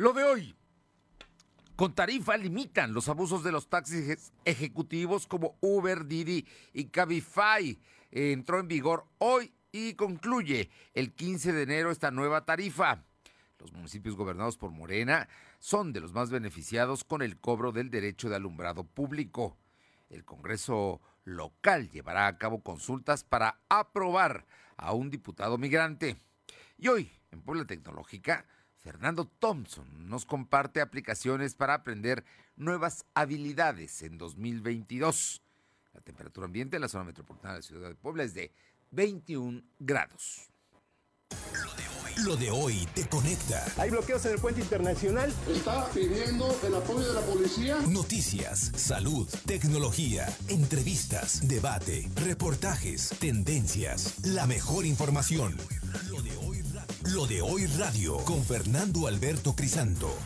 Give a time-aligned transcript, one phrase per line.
[0.00, 0.56] Lo de hoy.
[1.76, 7.78] Con tarifa limitan los abusos de los taxis ejecutivos como Uber, Didi y Cabify.
[8.10, 13.04] Entró en vigor hoy y concluye el 15 de enero esta nueva tarifa.
[13.58, 15.28] Los municipios gobernados por Morena
[15.58, 19.58] son de los más beneficiados con el cobro del derecho de alumbrado público.
[20.08, 24.46] El Congreso local llevará a cabo consultas para aprobar
[24.78, 26.16] a un diputado migrante.
[26.78, 28.46] Y hoy, en Puebla Tecnológica,
[28.80, 32.24] Fernando Thompson nos comparte aplicaciones para aprender
[32.56, 35.42] nuevas habilidades en 2022.
[35.92, 38.52] La temperatura ambiente en la zona metropolitana de la ciudad de Puebla es de
[38.90, 40.50] 21 grados.
[42.24, 43.64] Lo de hoy te conecta.
[43.78, 45.32] Hay bloqueos en el puente internacional.
[45.48, 47.78] Está pidiendo el apoyo de la policía.
[47.88, 55.56] Noticias, salud, tecnología, entrevistas, debate, reportajes, tendencias, la mejor información.
[56.10, 56.49] Lo de hoy,
[57.14, 60.16] Lo de hoy radio con Fernando Alberto Crisanto.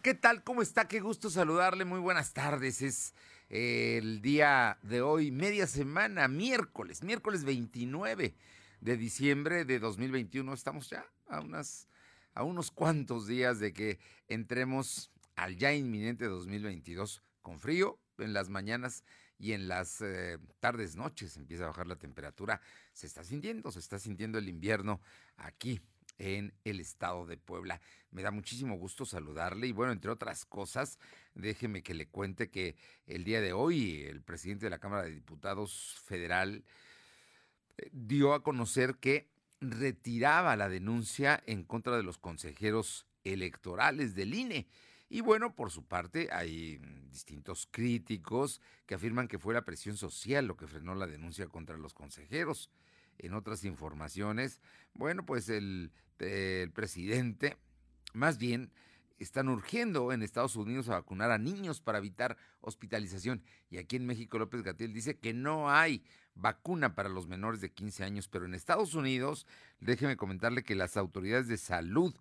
[0.00, 0.44] ¿Qué tal?
[0.44, 0.86] ¿Cómo está?
[0.86, 1.84] Qué gusto saludarle.
[1.84, 2.80] Muy buenas tardes.
[2.80, 3.12] Es
[3.48, 8.36] el día de hoy, media semana, miércoles, miércoles 29
[8.80, 10.52] de diciembre de 2021.
[10.52, 11.88] Estamos ya a, unas,
[12.34, 18.48] a unos cuantos días de que entremos al ya inminente 2022 con frío en las
[18.48, 19.02] mañanas
[19.38, 22.60] y en las eh, tardes, noches empieza a bajar la temperatura.
[22.92, 25.00] Se está sintiendo, se está sintiendo el invierno
[25.36, 25.80] aquí
[26.18, 27.80] en el estado de Puebla.
[28.10, 30.98] Me da muchísimo gusto saludarle y bueno, entre otras cosas,
[31.34, 35.10] déjeme que le cuente que el día de hoy el presidente de la Cámara de
[35.10, 36.64] Diputados Federal,
[37.92, 39.28] dio a conocer que
[39.60, 44.66] retiraba la denuncia en contra de los consejeros electorales del INE.
[45.08, 46.78] Y bueno, por su parte, hay
[47.10, 51.76] distintos críticos que afirman que fue la presión social lo que frenó la denuncia contra
[51.76, 52.70] los consejeros.
[53.18, 54.60] En otras informaciones,
[54.94, 57.56] bueno, pues el, el presidente,
[58.12, 58.72] más bien,
[59.18, 63.42] están urgiendo en Estados Unidos a vacunar a niños para evitar hospitalización.
[63.70, 67.72] Y aquí en México López Gatel dice que no hay vacuna para los menores de
[67.72, 69.46] 15 años, pero en Estados Unidos,
[69.80, 72.14] déjeme comentarle que las autoridades de salud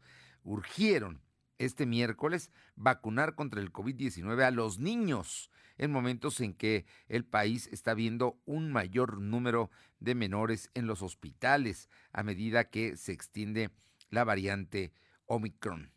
[0.43, 1.21] urgieron
[1.57, 7.67] este miércoles vacunar contra el COVID-19 a los niños en momentos en que el país
[7.71, 13.71] está viendo un mayor número de menores en los hospitales a medida que se extiende
[14.09, 14.93] la variante
[15.25, 15.91] Omicron.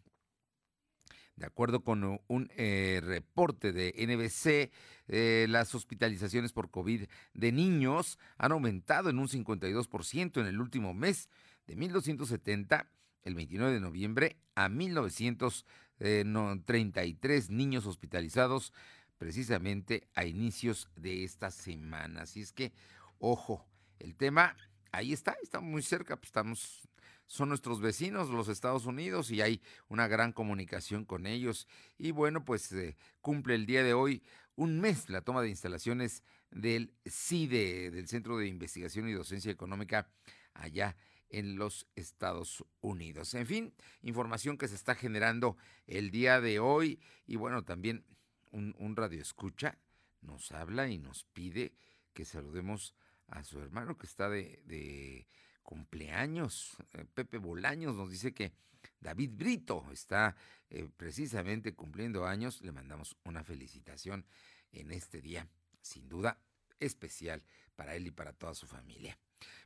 [1.37, 4.73] De acuerdo con un eh, reporte de NBC,
[5.07, 10.95] eh, las hospitalizaciones por COVID de niños han aumentado en un 52% en el último
[10.95, 11.29] mes,
[11.69, 12.89] de 1.270
[13.25, 18.73] el 29 de noviembre a 1.933 niños hospitalizados
[19.19, 22.23] precisamente a inicios de esta semana.
[22.23, 22.73] Así es que,
[23.19, 23.67] ojo,
[23.99, 24.57] el tema
[24.93, 26.89] ahí está, está muy cerca, pues estamos
[27.29, 31.69] son nuestros vecinos, los Estados Unidos, y hay una gran comunicación con ellos.
[31.99, 34.23] Y bueno, pues eh, cumple el día de hoy
[34.57, 40.11] un mes la toma de instalaciones del CIDE, del Centro de Investigación y Docencia Económica,
[40.55, 40.97] allá
[41.31, 43.35] en los Estados Unidos.
[43.35, 45.57] En fin, información que se está generando
[45.87, 48.05] el día de hoy y bueno, también
[48.51, 49.79] un, un radio escucha
[50.23, 51.73] nos habla y nos pide
[52.13, 52.95] que saludemos
[53.29, 55.27] a su hermano que está de, de
[55.63, 56.77] cumpleaños.
[56.95, 58.53] Eh, Pepe Bolaños nos dice que
[59.01, 60.37] David Brito está
[60.71, 62.61] eh, precisamente cumpliendo años.
[62.63, 64.27] Le mandamos una felicitación
[64.73, 65.49] en este día,
[65.81, 66.39] sin duda
[66.81, 67.43] especial
[67.77, 69.19] para él y para toda su familia.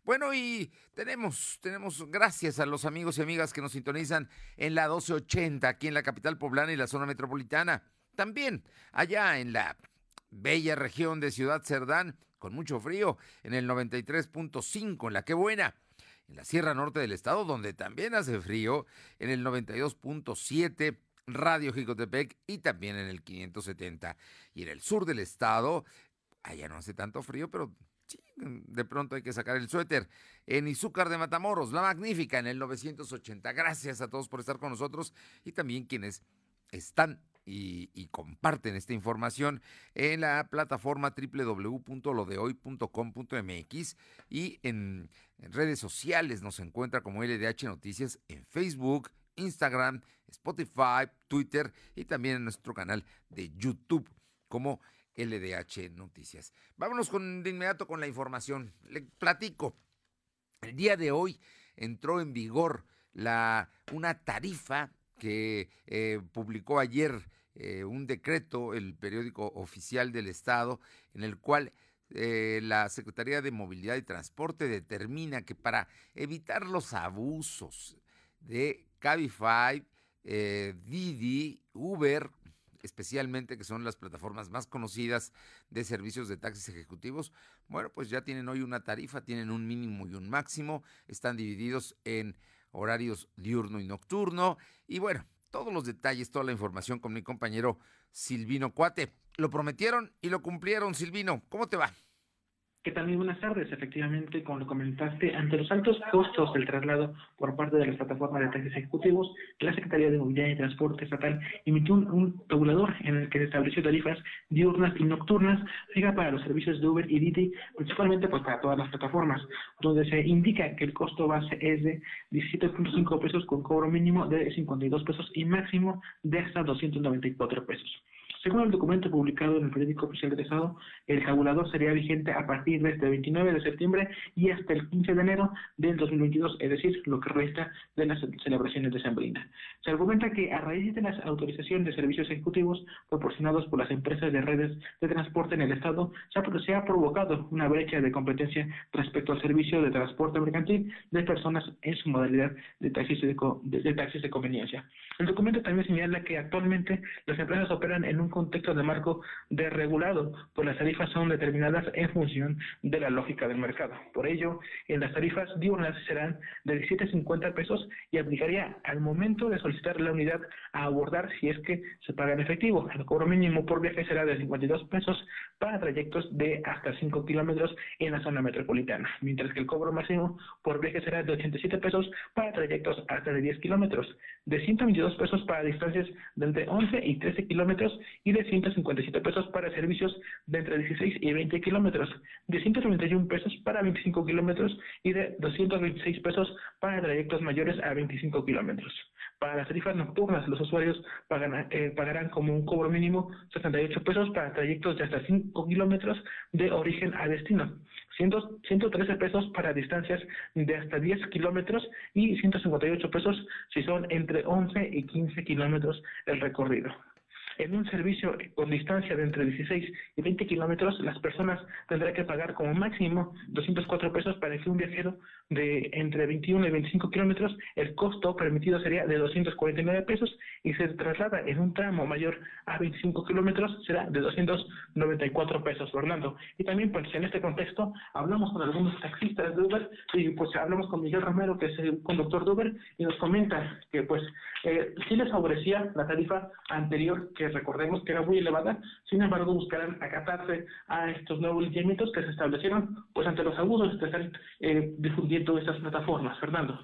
[0.04, 4.88] Bueno, y tenemos, tenemos, gracias a los amigos y amigas que nos sintonizan en la
[4.88, 7.84] 1280, aquí en la capital poblana y la zona metropolitana.
[8.16, 9.76] También allá en la
[10.30, 15.76] bella región de Ciudad Cerdán, con mucho frío, en el 93.5, en la que buena
[16.28, 18.86] en la Sierra Norte del Estado, donde también hace frío,
[19.18, 24.16] en el 92.7 Radio Jicotepec y también en el 570.
[24.54, 25.84] Y en el sur del estado,
[26.42, 27.72] allá no hace tanto frío, pero
[28.12, 30.08] sí, de pronto hay que sacar el suéter.
[30.46, 33.52] En Izúcar de Matamoros, La Magnífica, en el 980.
[33.52, 35.12] Gracias a todos por estar con nosotros
[35.44, 36.22] y también quienes
[36.70, 39.62] están y, comparten esta información
[39.94, 43.96] en la plataforma www.lodehoy.com.mx
[44.28, 52.04] y en, redes sociales nos encuentra como LDH Noticias en Facebook, Instagram, Spotify, Twitter y
[52.04, 54.08] también en nuestro canal de YouTube
[54.48, 54.80] como
[55.16, 56.52] LDH Noticias.
[56.76, 58.72] Vámonos con, de inmediato con la información.
[58.84, 59.76] Le platico.
[60.62, 61.40] El día de hoy
[61.76, 69.52] entró en vigor la, una tarifa que eh, publicó ayer eh, un decreto, el periódico
[69.54, 70.80] oficial del Estado,
[71.14, 71.72] en el cual
[72.10, 77.98] eh, la Secretaría de Movilidad y Transporte determina que para evitar los abusos
[78.40, 79.84] de Cabify,
[80.24, 82.30] Didi, Uber,
[82.82, 85.32] especialmente que son las plataformas más conocidas
[85.70, 87.32] de servicios de taxis ejecutivos,
[87.68, 91.96] bueno, pues ya tienen hoy una tarifa, tienen un mínimo y un máximo, están divididos
[92.04, 92.36] en
[92.70, 97.78] horarios diurno y nocturno y bueno, todos los detalles, toda la información con mi compañero
[98.10, 99.12] Silvino Cuate.
[99.36, 101.42] Lo prometieron y lo cumplieron, Silvino.
[101.48, 101.92] ¿Cómo te va?
[102.84, 103.06] ¿Qué tal?
[103.06, 103.70] Muy buenas tardes.
[103.70, 108.42] Efectivamente, como lo comentaste, ante los altos costos del traslado por parte de las plataformas
[108.42, 113.28] de taxis ejecutivos, la Secretaría de Movilidad y Transporte Estatal emitió un, regulador en el
[113.28, 114.18] que se estableció tarifas
[114.50, 115.64] diurnas y nocturnas
[116.16, 119.40] para los servicios de Uber y Didi, principalmente pues para todas las plataformas,
[119.80, 122.02] donde se indica que el costo base es de
[122.32, 128.02] 17.5 pesos con cobro mínimo de 52 pesos y máximo de hasta 294 pesos.
[128.42, 132.44] Según el documento publicado en el periódico oficial del Estado, el tabulador sería vigente a
[132.44, 136.70] partir de este 29 de septiembre y hasta el 15 de enero del 2022, es
[136.70, 139.48] decir, lo que resta de las celebraciones de San Brina.
[139.84, 144.32] Se argumenta que a raíz de las autorizaciones de servicios ejecutivos proporcionados por las empresas
[144.32, 146.12] de redes de transporte en el Estado,
[146.66, 151.64] se ha, provocado una brecha de competencia respecto al servicio de transporte mercantil de personas
[151.82, 152.50] en su modalidad
[152.80, 154.84] de taxis de, de taxis de conveniencia.
[155.20, 160.32] El documento también señala que actualmente las empresas operan en un contexto de marco desregulado,
[160.54, 163.94] pues las tarifas son determinadas en función de la lógica del mercado.
[164.12, 164.58] Por ello,
[164.88, 170.10] en las tarifas diurnas serán de 17.50 pesos y aplicaría al momento de solicitar la
[170.10, 170.40] unidad
[170.72, 172.88] a abordar si es que se paga en efectivo.
[172.92, 175.24] El cobro mínimo por viaje será de 52 pesos
[175.58, 180.38] para trayectos de hasta 5 kilómetros en la zona metropolitana, mientras que el cobro máximo
[180.62, 184.06] por viaje será de 87 pesos para trayectos hasta de 10 kilómetros,
[184.46, 189.46] de 122 pesos para distancias de entre 11 y 13 kilómetros y de 157 pesos
[189.48, 190.14] para servicios
[190.46, 192.08] de entre 16 y 20 kilómetros,
[192.46, 198.44] de 131 pesos para 25 kilómetros y de 226 pesos para trayectos mayores a 25
[198.44, 198.92] kilómetros.
[199.38, 201.02] Para las tarifas nocturnas, los usuarios
[201.70, 206.22] eh, pagarán como un cobro mínimo 68 pesos para trayectos de hasta 5 kilómetros
[206.52, 207.72] de origen a destino,
[208.16, 210.22] 113 pesos para distancias
[210.54, 216.40] de hasta 10 kilómetros y 158 pesos si son entre 11 y 15 kilómetros el
[216.40, 216.92] recorrido.
[217.58, 222.24] En un servicio con distancia de entre 16 y 20 kilómetros, las personas tendrán que
[222.24, 225.16] pagar como máximo 204 pesos para que un viajero
[225.50, 230.88] de entre 21 y 25 kilómetros, el costo permitido sería de 249 pesos y se
[230.88, 236.36] traslada en un tramo mayor a 25 kilómetros, será de 294 pesos, Fernando.
[236.58, 240.88] Y también, pues en este contexto, hablamos con algunos taxistas de Uber y pues hablamos
[240.88, 244.22] con Miguel Romero, que es el conductor de Uber, y nos comenta que pues
[244.64, 250.02] eh, sí les favorecía la tarifa anterior recordemos que era muy elevada, sin embargo buscarán
[250.02, 254.94] acatarse a estos nuevos lineamientos que se establecieron pues ante los abusos que están eh,
[254.98, 256.78] difundiendo estas plataformas, Fernando.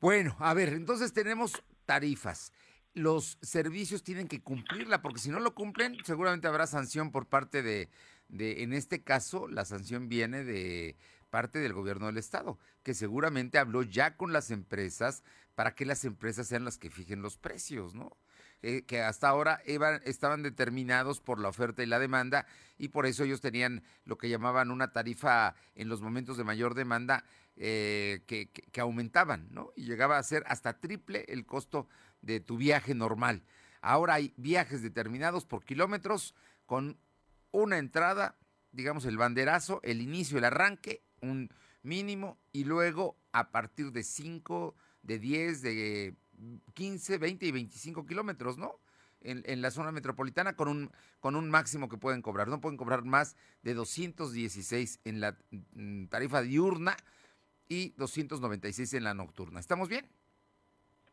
[0.00, 2.52] Bueno, a ver, entonces tenemos tarifas.
[2.94, 7.62] Los servicios tienen que cumplirla, porque si no lo cumplen, seguramente habrá sanción por parte
[7.62, 7.88] de,
[8.28, 10.96] de, en este caso, la sanción viene de
[11.30, 16.04] parte del gobierno del estado, que seguramente habló ya con las empresas para que las
[16.04, 18.16] empresas sean las que fijen los precios, ¿no?
[18.66, 19.60] Eh, que hasta ahora
[20.06, 22.46] estaban determinados por la oferta y la demanda
[22.78, 26.72] y por eso ellos tenían lo que llamaban una tarifa en los momentos de mayor
[26.72, 27.26] demanda
[27.56, 29.70] eh, que, que, aumentaban, ¿no?
[29.76, 31.90] Y llegaba a ser hasta triple el costo
[32.22, 33.42] de tu viaje normal.
[33.82, 36.96] Ahora hay viajes determinados por kilómetros con
[37.50, 38.34] una entrada,
[38.72, 41.50] digamos el banderazo, el inicio, el arranque, un
[41.82, 46.14] mínimo y luego a partir de 5, de 10, de
[46.74, 48.72] 15, 20 y 25 kilómetros, ¿no?
[49.20, 52.48] En, en, la zona metropolitana con un, con un máximo que pueden cobrar.
[52.48, 55.36] No pueden cobrar más de 216 en la
[55.74, 56.94] mm, tarifa diurna
[57.68, 59.60] y 296 en la nocturna.
[59.60, 60.06] ¿Estamos bien?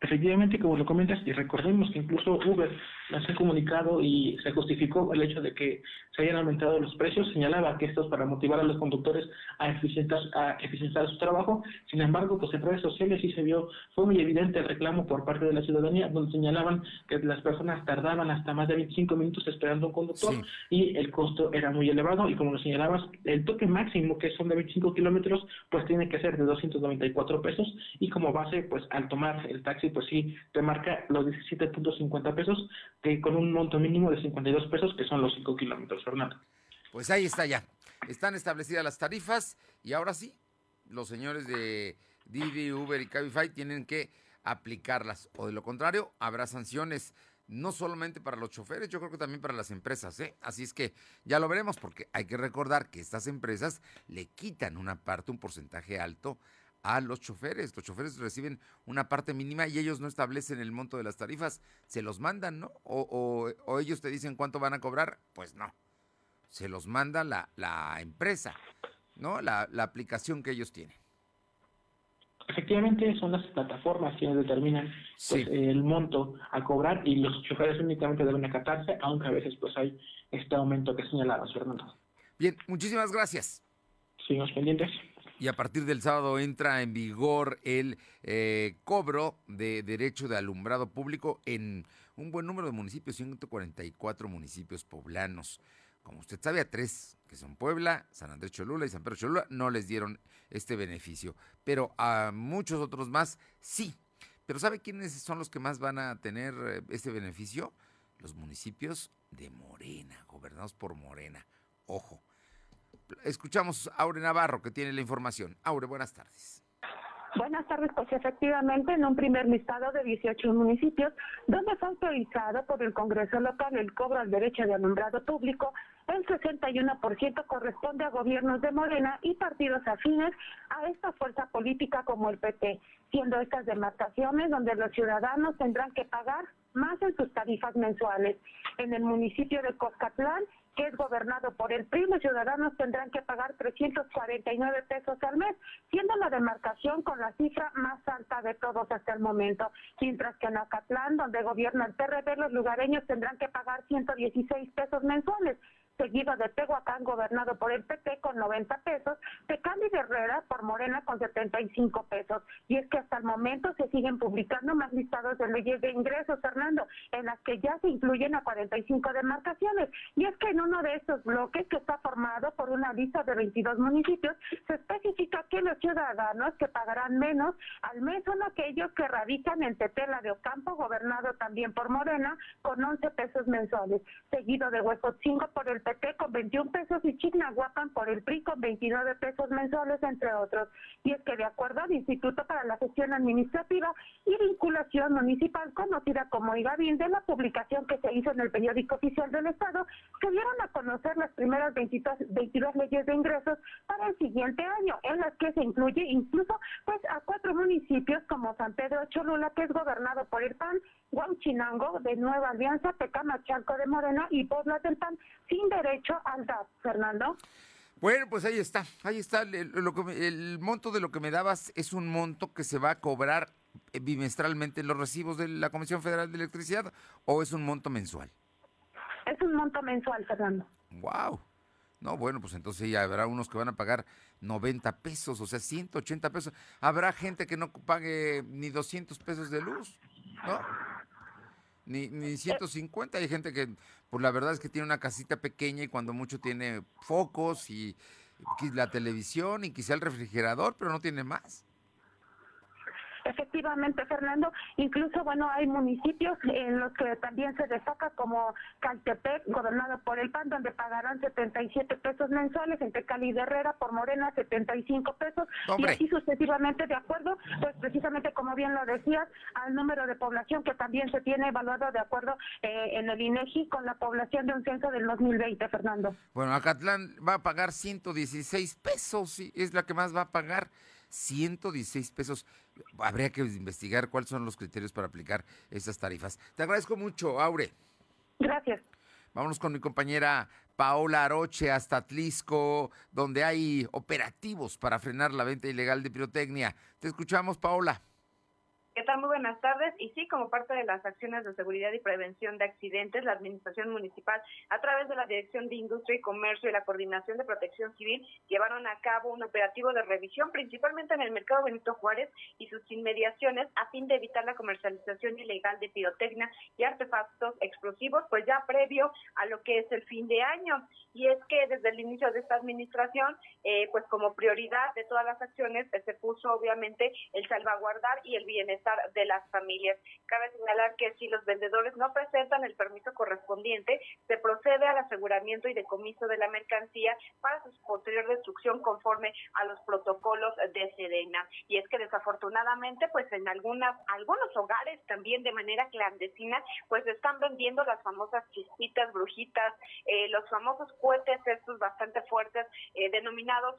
[0.02, 2.76] Efectivamente, como lo comentas, y recordemos que incluso Uber
[3.12, 5.82] nos ha comunicado y se justificó el hecho de que
[6.16, 9.26] se hayan aumentado los precios, señalaba que esto es para motivar a los conductores
[9.60, 13.70] a eficientar, a eficientar su trabajo, sin embargo, pues en redes sociales sí se vio,
[13.96, 17.86] fue muy evidente el reclamo por parte de la ciudadanía, donde señalaban que las personas
[17.86, 20.34] tardaban hasta más de 25 minutos esperando un conductor
[20.70, 24.50] y el costo era muy elevado, y como lo señalabas, el toque máximo, que son
[24.50, 29.08] de 25 kilómetros, pues tiene que ser de 294 pesos, y como base, pues al
[29.08, 32.70] tomar el taxi pues sí te marca los 17.50 pesos,
[33.02, 36.36] que con un monto mínimo de 52 pesos, que son los 5 kilómetros, Fernando.
[36.92, 37.64] Pues ahí está ya.
[38.08, 40.36] Están establecidas las tarifas y ahora sí,
[40.86, 44.12] los señores de Didi, Uber y Cabify tienen que
[44.44, 45.30] aplicarlas.
[45.38, 47.14] O de lo contrario, habrá sanciones
[47.48, 50.38] no solamente para los choferes, yo creo que también para las empresas, ¿eh?
[50.40, 50.94] Así es que
[51.26, 55.38] ya lo veremos porque hay que recordar que estas empresas le quitan una parte, un
[55.38, 56.40] porcentaje alto
[56.84, 57.76] a los choferes.
[57.76, 61.62] Los choferes reciben una parte mínima y ellos no establecen el monto de las tarifas,
[61.86, 62.72] se los mandan, ¿no?
[62.84, 65.74] O, o, ellos te dicen cuánto van a cobrar, pues no,
[66.50, 68.56] se los manda la, la empresa,
[69.16, 69.42] ¿no?
[69.42, 71.02] La, la aplicación que ellos tienen.
[72.48, 74.92] Efectivamente, son las plataformas quienes determinan
[75.30, 79.76] pues, el monto a cobrar y los choferes únicamente deben acatarse, aunque a veces pues
[79.78, 79.98] hay
[80.32, 81.96] este aumento que señalabas, Fernando.
[82.38, 83.64] Bien, muchísimas gracias.
[84.28, 84.90] Seguimos pendientes.
[85.42, 90.92] Y a partir del sábado entra en vigor el eh, cobro de derecho de alumbrado
[90.92, 95.60] público en un buen número de municipios, 144 municipios poblanos.
[96.04, 99.48] Como usted sabe, a tres, que son Puebla, San Andrés Cholula y San Pedro Cholula,
[99.50, 100.20] no les dieron
[100.52, 101.36] este beneficio.
[101.64, 103.98] Pero a muchos otros más sí.
[104.46, 107.74] Pero ¿sabe quiénes son los que más van a tener eh, este beneficio?
[108.20, 111.48] Los municipios de Morena, gobernados por Morena.
[111.88, 112.22] Ojo.
[113.24, 115.58] Escuchamos a Aure Navarro, que tiene la información.
[115.64, 116.64] Aure, buenas tardes.
[117.38, 121.14] Buenas tardes, pues efectivamente en un primer listado de 18 municipios
[121.48, 125.74] donde fue autorizado por el Congreso local el cobro al derecho de alumbrado público,
[126.08, 130.34] el 61% corresponde a gobiernos de Morena y partidos afines
[130.70, 136.04] a esta fuerza política como el PT, siendo estas demarcaciones donde los ciudadanos tendrán que
[136.04, 138.38] pagar más en sus tarifas mensuales.
[138.78, 140.44] En el municipio de Coscatlán,
[140.76, 145.56] que es gobernado por el PRI, los ciudadanos tendrán que pagar 349 pesos al mes,
[145.90, 149.72] siendo la demarcación con la cifra más alta de todos hasta el momento.
[150.00, 155.04] Mientras que en Acatlán, donde gobierna el PRD, los lugareños tendrán que pagar 116 pesos
[155.04, 155.58] mensuales
[156.02, 161.04] seguido de Tehuacán, gobernado por el PP con 90 pesos, Tecán y Herrera por Morena
[161.06, 162.42] con 75 pesos.
[162.68, 166.40] Y es que hasta el momento se siguen publicando más listados de leyes de ingresos,
[166.42, 169.90] Fernando, en las que ya se incluyen a 45 demarcaciones.
[170.16, 173.36] Y es que en uno de estos bloques, que está formado por una lista de
[173.36, 174.36] 22 municipios,
[174.68, 179.78] se especifica que los ciudadanos que pagarán menos al mes son aquellos que radican en
[179.78, 185.70] Tetela de Ocampo, gobernado también por Morena, con 11 pesos mensuales, seguido de Huejotzingo por
[185.70, 185.84] el
[186.18, 190.70] con 21 pesos y Chignahuapan por el PRI con 29 pesos mensuales, entre otros.
[191.04, 193.94] Y es que de acuerdo al Instituto para la Gestión Administrativa
[194.26, 198.96] y Vinculación Municipal, conocida como IGAVIN, de la publicación que se hizo en el periódico
[198.96, 199.86] oficial del Estado,
[200.22, 203.58] se dieron a conocer las primeras 22, 22 leyes de ingresos
[203.88, 208.56] para el siguiente año, en las que se incluye incluso pues a cuatro municipios como
[208.56, 210.80] San Pedro Cholula, que es gobernado por el PAN,
[211.12, 216.68] Huauchinango de Nueva Alianza, Tecamachalco de Morena y Puebla del PAN, sin derecho al DAP,
[216.82, 217.36] Fernando.
[218.00, 219.44] Bueno, pues ahí está, ahí está.
[219.44, 219.74] El,
[220.10, 223.54] el monto de lo que me dabas es un monto que se va a cobrar
[223.94, 226.94] eh, bimestralmente en los recibos de la Comisión Federal de Electricidad
[227.26, 228.30] o es un monto mensual?
[229.26, 230.66] Es un monto mensual, Fernando.
[230.90, 231.40] Wow.
[232.00, 234.06] No, bueno, pues entonces ya habrá unos que van a pagar
[234.42, 236.54] 90 pesos, o sea, 180 pesos.
[236.80, 240.00] Habrá gente que no pague ni 200 pesos de luz,
[240.46, 240.60] ¿no?
[241.86, 243.18] Ni, ni 150.
[243.18, 243.70] Hay gente que,
[244.10, 247.96] pues la verdad es que tiene una casita pequeña y cuando mucho tiene focos y
[248.74, 251.66] la televisión y quizá el refrigerador, pero no tiene más.
[253.26, 260.00] Efectivamente, Fernando, incluso, bueno, hay municipios en los que también se destaca como Caltepec, gobernado
[260.00, 265.14] por el PAN, donde pagarán 77 pesos mensuales, entre Cali y Herrera por Morena 75
[265.14, 265.48] pesos,
[265.78, 270.64] y así sucesivamente, de acuerdo, pues precisamente como bien lo decías, al número de población
[270.64, 274.54] que también se tiene evaluado de acuerdo eh, en el INEGI con la población de
[274.54, 276.16] un censo del 2020, Fernando.
[276.34, 280.70] Bueno, Acatlán va a pagar 116 pesos, es la que más va a pagar.
[281.12, 282.46] 116 pesos.
[282.98, 286.40] Habría que investigar cuáles son los criterios para aplicar esas tarifas.
[286.56, 287.72] Te agradezco mucho, Aure.
[288.40, 288.82] Gracias.
[289.34, 295.68] Vámonos con mi compañera Paola Aroche hasta Atlisco, donde hay operativos para frenar la venta
[295.68, 296.76] ilegal de pirotecnia.
[297.00, 298.02] Te escuchamos, Paola.
[298.94, 299.20] ¿Qué tal?
[299.20, 299.94] Muy buenas tardes.
[300.00, 303.90] Y sí, como parte de las acciones de seguridad y prevención de accidentes, la Administración
[303.90, 307.96] Municipal, a través de la Dirección de Industria y Comercio y la Coordinación de Protección
[307.96, 312.68] Civil, llevaron a cabo un operativo de revisión, principalmente en el mercado Benito Juárez y
[312.68, 318.46] sus inmediaciones, a fin de evitar la comercialización ilegal de pirotecnia y artefactos explosivos, pues
[318.46, 320.86] ya previo a lo que es el fin de año.
[321.14, 325.24] Y es que desde el inicio de esta administración, eh, pues como prioridad de todas
[325.24, 328.81] las acciones, se puso obviamente el salvaguardar y el bienestar
[329.14, 329.98] de las familias.
[330.26, 335.68] Cabe señalar que si los vendedores no presentan el permiso correspondiente, se procede al aseguramiento
[335.68, 341.48] y decomiso de la mercancía para su posterior destrucción conforme a los protocolos de Sedena.
[341.68, 347.40] Y es que desafortunadamente, pues en algunas, algunos hogares también de manera clandestina, pues están
[347.40, 349.74] vendiendo las famosas chispitas, brujitas,
[350.06, 353.76] eh, los famosos cohetes estos bastante fuertes, eh, denominados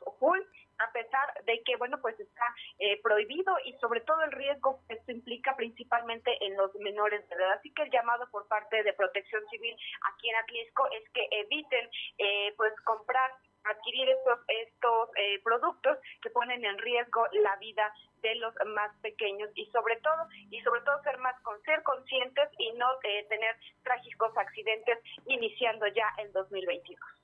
[0.83, 2.45] a pesar de que, bueno, pues está
[2.79, 7.37] eh, prohibido y sobre todo el riesgo que esto implica principalmente en los menores de
[7.37, 7.53] edad.
[7.53, 9.77] Así que el llamado por parte de Protección Civil
[10.13, 13.31] aquí en Atlisco es que eviten, eh, pues, comprar
[13.65, 19.51] adquirir estos estos eh, productos que ponen en riesgo la vida de los más pequeños
[19.55, 22.89] y sobre todo y sobre todo ser más con ser conscientes y no
[23.29, 27.22] tener trágicos accidentes iniciando ya el 2022.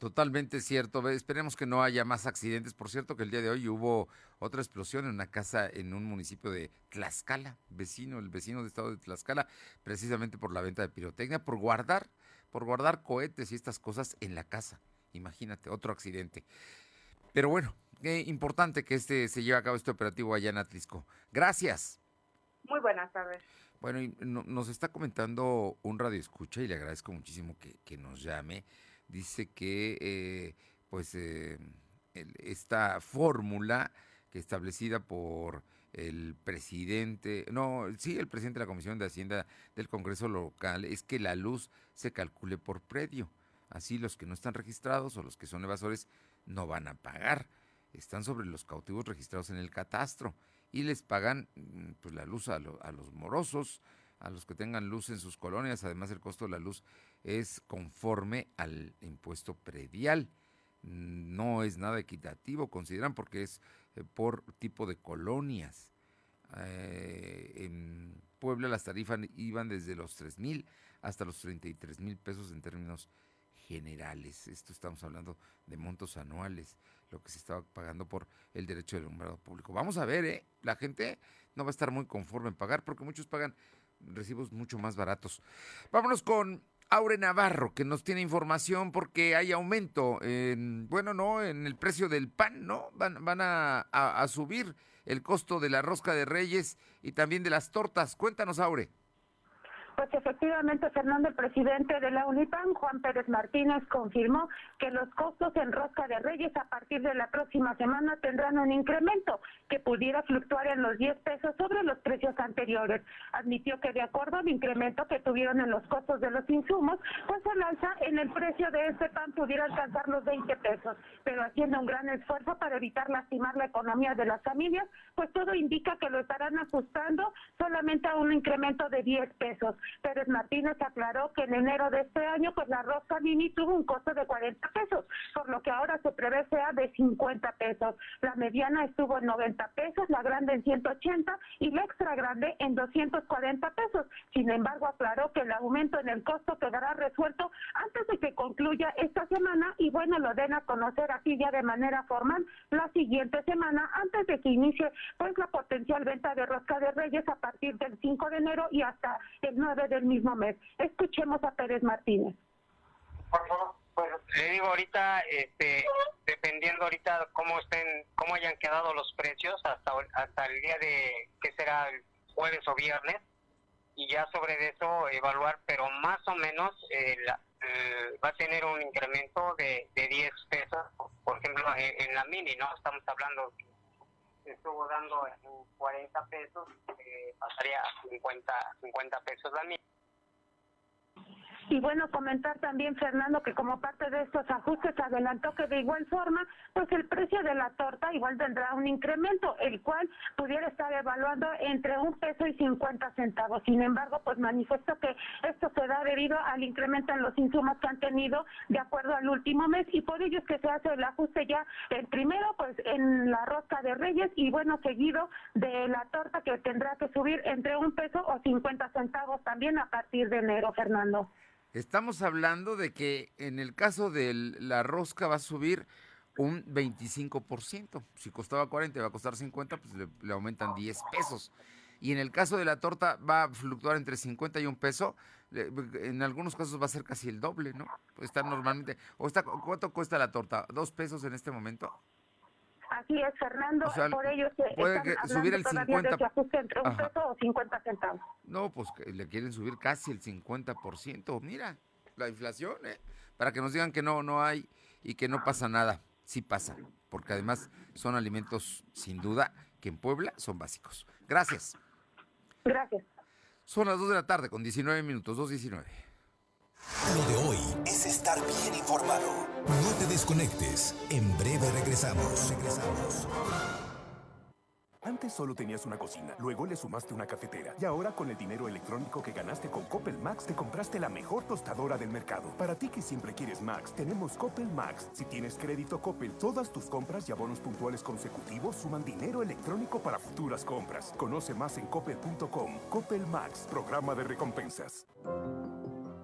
[0.00, 1.06] Totalmente cierto.
[1.10, 2.72] Esperemos que no haya más accidentes.
[2.72, 6.04] Por cierto, que el día de hoy hubo otra explosión en una casa en un
[6.04, 9.46] municipio de Tlaxcala, vecino, el vecino de estado de Tlaxcala,
[9.82, 12.08] precisamente por la venta de pirotecnia, por guardar,
[12.48, 14.80] por guardar cohetes y estas cosas en la casa.
[15.12, 16.46] Imagínate, otro accidente.
[17.34, 21.06] Pero bueno, qué importante que este se lleve a cabo este operativo allá en Atlisco.
[21.30, 22.00] Gracias.
[22.62, 23.42] Muy buenas tardes.
[23.80, 28.22] Bueno, y nos está comentando un radio escucha y le agradezco muchísimo que, que nos
[28.22, 28.64] llame
[29.10, 30.54] dice que eh,
[30.88, 31.58] pues eh,
[32.14, 33.92] esta fórmula
[34.30, 35.62] que establecida por
[35.92, 41.02] el presidente, no, sí, el presidente de la Comisión de Hacienda del Congreso local es
[41.02, 43.30] que la luz se calcule por predio.
[43.68, 46.08] Así los que no están registrados o los que son evasores
[46.46, 47.48] no van a pagar.
[47.92, 50.34] Están sobre los cautivos registrados en el catastro
[50.72, 53.80] y les pagan mm, pues la luz a, a los morosos,
[54.20, 55.82] a los que tengan luz en sus colonias.
[55.82, 56.84] Además, el costo de la luz
[57.24, 60.28] es conforme al impuesto predial.
[60.82, 63.60] No es nada equitativo, consideran, porque es
[63.96, 65.92] eh, por tipo de colonias.
[66.56, 70.66] Eh, en Puebla las tarifas iban desde los 3 mil
[71.02, 73.08] hasta los 33 mil pesos en términos
[73.54, 74.48] generales.
[74.48, 76.76] Esto estamos hablando de montos anuales,
[77.10, 79.72] lo que se estaba pagando por el derecho del alumbrado público.
[79.72, 80.46] Vamos a ver, ¿eh?
[80.62, 81.18] La gente
[81.54, 83.54] no va a estar muy conforme en pagar porque muchos pagan
[84.00, 85.42] recibos mucho más baratos.
[85.92, 91.66] Vámonos con Aure Navarro, que nos tiene información porque hay aumento en, bueno, no, en
[91.66, 92.90] el precio del pan, ¿no?
[92.94, 97.50] Van, van a, a subir el costo de la rosca de reyes y también de
[97.50, 98.16] las tortas.
[98.16, 98.90] Cuéntanos, Aure.
[100.00, 105.54] Pues efectivamente, Fernando, el presidente de la UNIPAN, Juan Pérez Martínez, confirmó que los costos
[105.56, 110.22] en rosca de reyes a partir de la próxima semana tendrán un incremento que pudiera
[110.22, 113.02] fluctuar en los 10 pesos sobre los precios anteriores.
[113.32, 117.42] Admitió que de acuerdo al incremento que tuvieron en los costos de los insumos, pues
[117.54, 121.78] el alza en el precio de este pan pudiera alcanzar los 20 pesos, pero haciendo
[121.78, 126.08] un gran esfuerzo para evitar lastimar la economía de las familias, pues todo indica que
[126.08, 129.76] lo estarán ajustando solamente a un incremento de 10 pesos.
[130.02, 133.84] Pérez Martínez aclaró que en enero de este año, pues la rosca mini tuvo un
[133.84, 137.94] costo de 40 pesos, por lo que ahora se prevé sea de 50 pesos.
[138.20, 142.74] La mediana estuvo en 90 pesos, la grande en 180 y la extra grande en
[142.74, 144.06] 240 pesos.
[144.32, 148.92] Sin embargo, aclaró que el aumento en el costo quedará resuelto antes de que concluya
[148.96, 153.42] esta semana y bueno, lo den a conocer así ya de manera formal la siguiente
[153.44, 157.76] semana antes de que inicie pues la potencial venta de rosca de reyes a partir
[157.78, 160.56] del 5 de enero y hasta el 9 del mismo mes.
[160.78, 162.34] Escuchemos a Pérez Martínez.
[163.30, 163.74] Por favor.
[163.94, 165.84] Pues le digo ahorita, este,
[166.24, 171.52] dependiendo ahorita cómo estén, cómo hayan quedado los precios hasta hasta el día de que
[171.52, 172.02] será el
[172.34, 173.16] jueves o viernes
[173.96, 177.16] y ya sobre eso evaluar, pero más o menos eh,
[178.24, 180.86] va a tener un incremento de, de 10 pesos,
[181.24, 182.66] por ejemplo, en, la mini, ¿no?
[182.74, 183.52] Estamos hablando
[184.44, 189.78] estuvo dando en 40 pesos, eh, pasaría a 50, 50 pesos la mía.
[191.70, 196.04] Y bueno, comentar también, Fernando, que como parte de estos ajustes adelantó que de igual
[196.06, 200.92] forma, pues el precio de la torta igual tendrá un incremento, el cual pudiera estar
[200.92, 203.62] evaluando entre un peso y 50 centavos.
[203.64, 205.14] Sin embargo, pues manifestó que
[205.48, 209.28] esto se da debido al incremento en los insumos que han tenido de acuerdo al
[209.28, 212.76] último mes y por ello es que se hace el ajuste ya el primero, pues
[212.84, 217.40] en la rosca de Reyes y bueno, seguido de la torta que tendrá que subir
[217.44, 221.30] entre un peso o 50 centavos también a partir de enero, Fernando.
[221.72, 225.86] Estamos hablando de que en el caso de la rosca va a subir
[226.36, 228.02] un 25%.
[228.16, 231.52] Si costaba 40 y va a costar 50, pues le, aumentan 10 pesos.
[232.00, 235.14] Y en el caso de la torta va a fluctuar entre 50 y un peso.
[235.52, 237.86] En algunos casos va a ser casi el doble, ¿no?
[238.20, 238.96] Está normalmente.
[239.18, 240.66] O está, ¿Cuánto cuesta la torta?
[240.72, 241.92] ¿Dos pesos en este momento?
[242.90, 246.96] Así es, Fernando, por ello se puede que subir el 50 de ajuste entre un
[246.96, 248.20] peso o 50 centavos.
[248.42, 251.40] No, pues le quieren subir casi el 50%.
[251.40, 251.76] Mira,
[252.16, 253.00] la inflación, ¿eh?
[253.36, 254.68] Para que nos digan que no, no hay
[255.02, 256.02] y que no pasa nada.
[256.24, 256.76] Sí pasa,
[257.08, 261.06] porque además son alimentos sin duda que en Puebla son básicos.
[261.28, 261.76] Gracias.
[262.64, 263.04] Gracias.
[263.64, 265.84] Son las 2 de la tarde con 19 minutos, 2.19.
[267.16, 269.46] Lo de hoy es estar bien informado.
[269.66, 270.94] No te desconectes.
[271.10, 272.50] En breve regresamos.
[272.50, 273.26] Regresamos.
[275.02, 278.68] Antes solo tenías una cocina, luego le sumaste una cafetera y ahora con el dinero
[278.68, 282.54] electrónico que ganaste con Coppel Max te compraste la mejor tostadora del mercado.
[282.58, 285.08] Para ti que siempre quieres Max, tenemos Coppel Max.
[285.14, 290.18] Si tienes crédito Coppel, todas tus compras y abonos puntuales consecutivos suman dinero electrónico para
[290.18, 291.14] futuras compras.
[291.16, 292.78] Conoce más en coppel.com.
[292.90, 295.06] Coppel Max, programa de recompensas.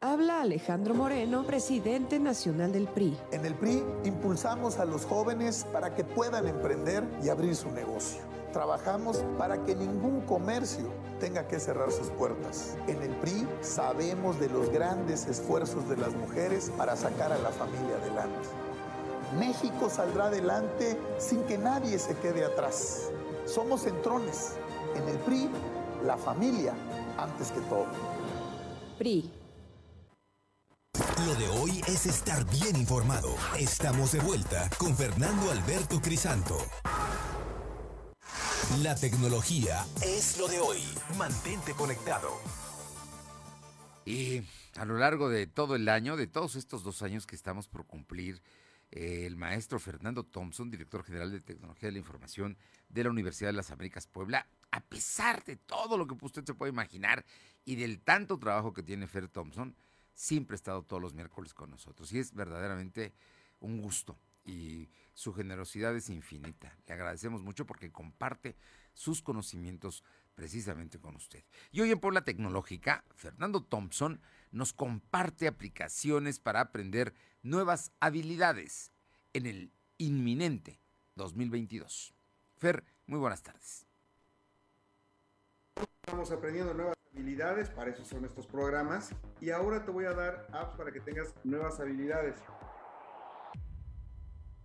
[0.00, 3.18] Habla Alejandro Moreno, presidente nacional del PRI.
[3.32, 8.20] En el PRI impulsamos a los jóvenes para que puedan emprender y abrir su negocio.
[8.52, 12.78] Trabajamos para que ningún comercio tenga que cerrar sus puertas.
[12.86, 17.50] En el PRI sabemos de los grandes esfuerzos de las mujeres para sacar a la
[17.50, 18.48] familia adelante.
[19.36, 23.10] México saldrá adelante sin que nadie se quede atrás.
[23.46, 24.52] Somos centrones.
[24.94, 25.50] En el PRI,
[26.06, 26.72] la familia
[27.18, 27.86] antes que todo.
[28.96, 29.37] PRI.
[31.26, 33.34] Lo de hoy es estar bien informado.
[33.58, 36.56] Estamos de vuelta con Fernando Alberto Crisanto.
[38.82, 40.78] La tecnología es lo de hoy.
[41.18, 42.30] Mantente conectado.
[44.06, 44.42] Y
[44.76, 47.86] a lo largo de todo el año, de todos estos dos años que estamos por
[47.86, 48.40] cumplir,
[48.90, 52.56] eh, el maestro Fernando Thompson, director general de Tecnología de la Información
[52.88, 56.54] de la Universidad de las Américas Puebla, a pesar de todo lo que usted se
[56.54, 57.24] puede imaginar
[57.64, 59.76] y del tanto trabajo que tiene Fer Thompson,
[60.18, 63.14] siempre ha estado todos los miércoles con nosotros y es verdaderamente
[63.60, 66.76] un gusto y su generosidad es infinita.
[66.86, 68.56] Le agradecemos mucho porque comparte
[68.94, 70.02] sus conocimientos
[70.34, 71.44] precisamente con usted.
[71.70, 78.90] Y hoy en Puebla Tecnológica, Fernando Thompson nos comparte aplicaciones para aprender nuevas habilidades
[79.34, 80.80] en el inminente
[81.14, 82.12] 2022.
[82.56, 83.87] Fer, muy buenas tardes.
[86.08, 89.14] Estamos aprendiendo nuevas habilidades, para eso son estos programas.
[89.42, 92.34] Y ahora te voy a dar apps para que tengas nuevas habilidades.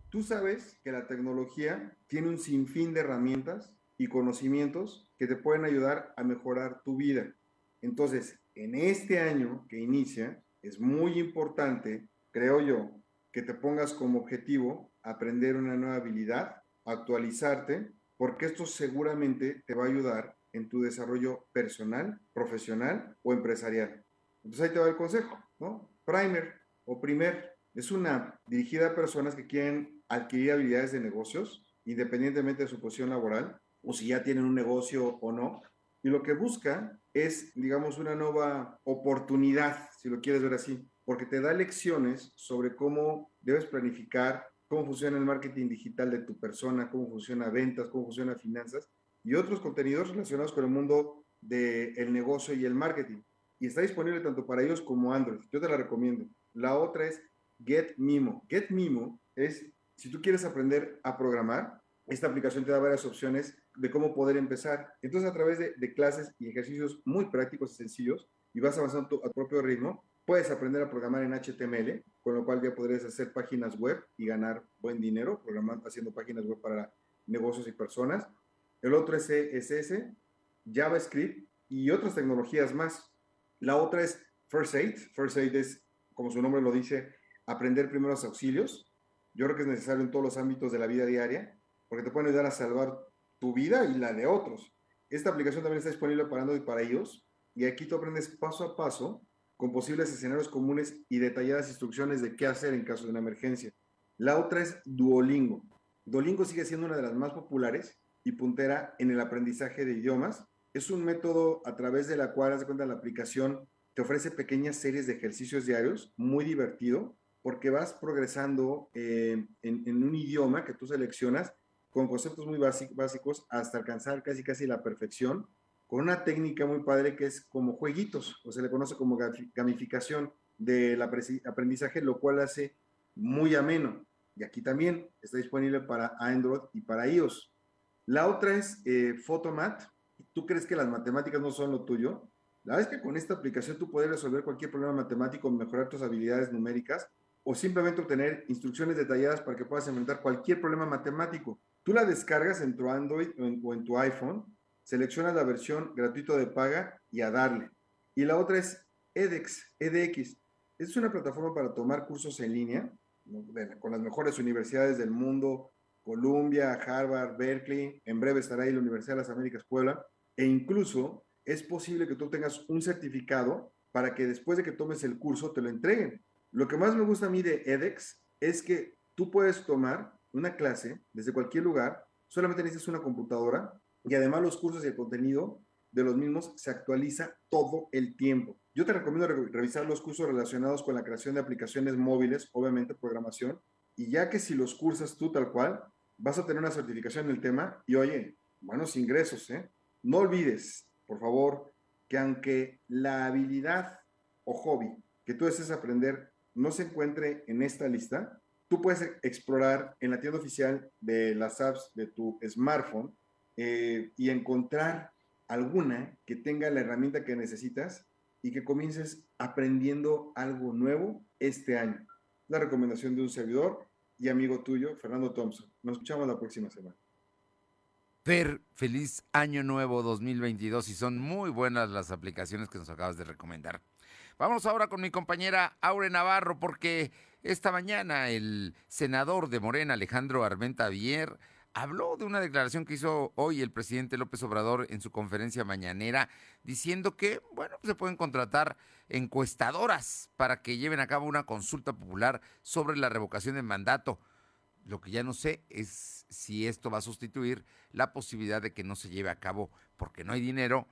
[0.07, 5.65] Tú sabes que la tecnología tiene un sinfín de herramientas y conocimientos que te pueden
[5.65, 7.35] ayudar a mejorar tu vida.
[7.81, 12.89] Entonces, en este año que inicia, es muy importante, creo yo,
[13.33, 19.83] que te pongas como objetivo aprender una nueva habilidad, actualizarte, porque esto seguramente te va
[19.83, 24.05] a ayudar en tu desarrollo personal, profesional o empresarial.
[24.43, 25.93] Entonces ahí te va el consejo, ¿no?
[26.05, 26.53] Primer
[26.85, 32.69] o Primer es una dirigida a personas que quieren adquirir habilidades de negocios, independientemente de
[32.69, 35.61] su posición laboral, o si ya tienen un negocio o no.
[36.03, 41.25] Y lo que busca es, digamos, una nueva oportunidad, si lo quieres ver así, porque
[41.25, 46.89] te da lecciones sobre cómo debes planificar, cómo funciona el marketing digital de tu persona,
[46.89, 48.89] cómo funciona ventas, cómo funciona finanzas,
[49.23, 53.21] y otros contenidos relacionados con el mundo del negocio y el marketing.
[53.59, 55.39] Y está disponible tanto para ellos como Android.
[55.51, 56.25] Yo te la recomiendo.
[56.53, 57.21] La otra es
[57.63, 58.45] Get Mimo.
[58.49, 63.57] Get Mimo es, si tú quieres aprender a programar, esta aplicación te da varias opciones
[63.75, 64.93] de cómo poder empezar.
[65.01, 69.21] Entonces, a través de, de clases y ejercicios muy prácticos y sencillos, y vas avanzando
[69.23, 73.03] a tu propio ritmo, puedes aprender a programar en HTML, con lo cual ya podrías
[73.03, 76.93] hacer páginas web y ganar buen dinero programando, haciendo páginas web para
[77.25, 78.27] negocios y personas
[78.83, 80.03] el otro es CSS,
[80.65, 83.09] JavaScript y otras tecnologías más.
[83.59, 84.97] La otra es First Aid.
[85.15, 87.15] First Aid es, como su nombre lo dice,
[87.45, 88.93] aprender primeros auxilios.
[89.33, 92.11] Yo creo que es necesario en todos los ámbitos de la vida diaria, porque te
[92.11, 92.99] pueden ayudar a salvar
[93.39, 94.75] tu vida y la de otros.
[95.09, 98.65] Esta aplicación también está disponible para Android y para ellos, y aquí tú aprendes paso
[98.65, 103.11] a paso con posibles escenarios comunes y detalladas instrucciones de qué hacer en caso de
[103.11, 103.71] una emergencia.
[104.17, 105.63] La otra es Duolingo.
[106.03, 110.45] Duolingo sigue siendo una de las más populares y puntera en el aprendizaje de idiomas.
[110.73, 114.77] Es un método a través de la cual, haz cuenta, la aplicación te ofrece pequeñas
[114.77, 120.87] series de ejercicios diarios, muy divertido, porque vas progresando eh, en, un idioma que tú
[120.87, 121.53] seleccionas
[121.89, 125.47] con conceptos muy básicos hasta alcanzar casi casi la perfección,
[125.85, 129.17] con una técnica muy padre que es como jueguitos, o se le conoce como
[129.53, 132.75] gamificación del aprendizaje, lo cual hace
[133.13, 134.07] muy ameno.
[134.35, 137.52] Y aquí también está disponible para Android y para iOS.
[138.05, 139.83] La otra es eh, Photomat.
[140.33, 142.29] ¿Tú crees que las matemáticas no son lo tuyo?
[142.63, 146.01] La verdad es que con esta aplicación tú puedes resolver cualquier problema matemático, mejorar tus
[146.01, 147.07] habilidades numéricas
[147.43, 151.61] o simplemente obtener instrucciones detalladas para que puedas enfrentar cualquier problema matemático.
[151.83, 154.45] Tú la descargas en tu Android o en, tu iPhone,
[154.83, 157.69] seleccionas la versión gratuita de paga y a darle.
[158.15, 160.37] Y la otra es edX, edX.
[160.77, 162.93] Es una plataforma para tomar cursos en línea
[163.79, 165.72] con las mejores universidades del mundo,
[166.03, 171.25] Columbia, Harvard, Berkeley, en breve estará ahí la Universidad de las Américas Puebla, e incluso
[171.45, 175.51] es posible que tú tengas un certificado para que después de que tomes el curso
[175.51, 176.23] te lo entreguen.
[176.51, 180.55] Lo que más me gusta a mí de edX es que tú puedes tomar una
[180.55, 185.63] clase desde cualquier lugar, solamente necesitas una computadora y además los cursos y el contenido
[185.91, 188.59] de los mismos se actualiza todo el tiempo.
[188.73, 193.59] Yo te recomiendo revisar los cursos relacionados con la creación de aplicaciones móviles, obviamente programación,
[193.95, 195.83] y ya que si los cursas tú tal cual,
[196.17, 199.69] vas a tener una certificación en el tema y oye, buenos ingresos, ¿eh?
[200.01, 201.73] No olvides, por favor,
[202.07, 203.99] que aunque la habilidad
[204.43, 209.95] o hobby que tú desees aprender no se encuentre en esta lista, tú puedes explorar
[209.99, 213.15] en la tienda oficial de las apps de tu smartphone
[213.57, 215.11] eh, y encontrar
[215.47, 218.05] alguna que tenga la herramienta que necesitas
[218.41, 222.05] y que comiences aprendiendo algo nuevo este año.
[222.53, 223.83] La recomendación de un servidor
[224.19, 225.65] y amigo tuyo, Fernando Thompson.
[225.81, 226.95] Nos escuchamos la próxima semana.
[228.23, 233.23] Fer, feliz año nuevo 2022 y son muy buenas las aplicaciones que nos acabas de
[233.23, 233.81] recomendar.
[234.37, 237.11] Vamos ahora con mi compañera Aure Navarro porque
[237.41, 241.39] esta mañana el senador de Morena, Alejandro Armenta Vier,
[241.73, 246.29] habló de una declaración que hizo hoy el presidente López Obrador en su conferencia mañanera,
[246.63, 248.77] diciendo que, bueno, se pueden contratar
[249.09, 254.19] encuestadoras para que lleven a cabo una consulta popular sobre la revocación de mandato.
[254.85, 258.83] Lo que ya no sé es si esto va a sustituir la posibilidad de que
[258.83, 260.87] no se lleve a cabo, porque no hay dinero,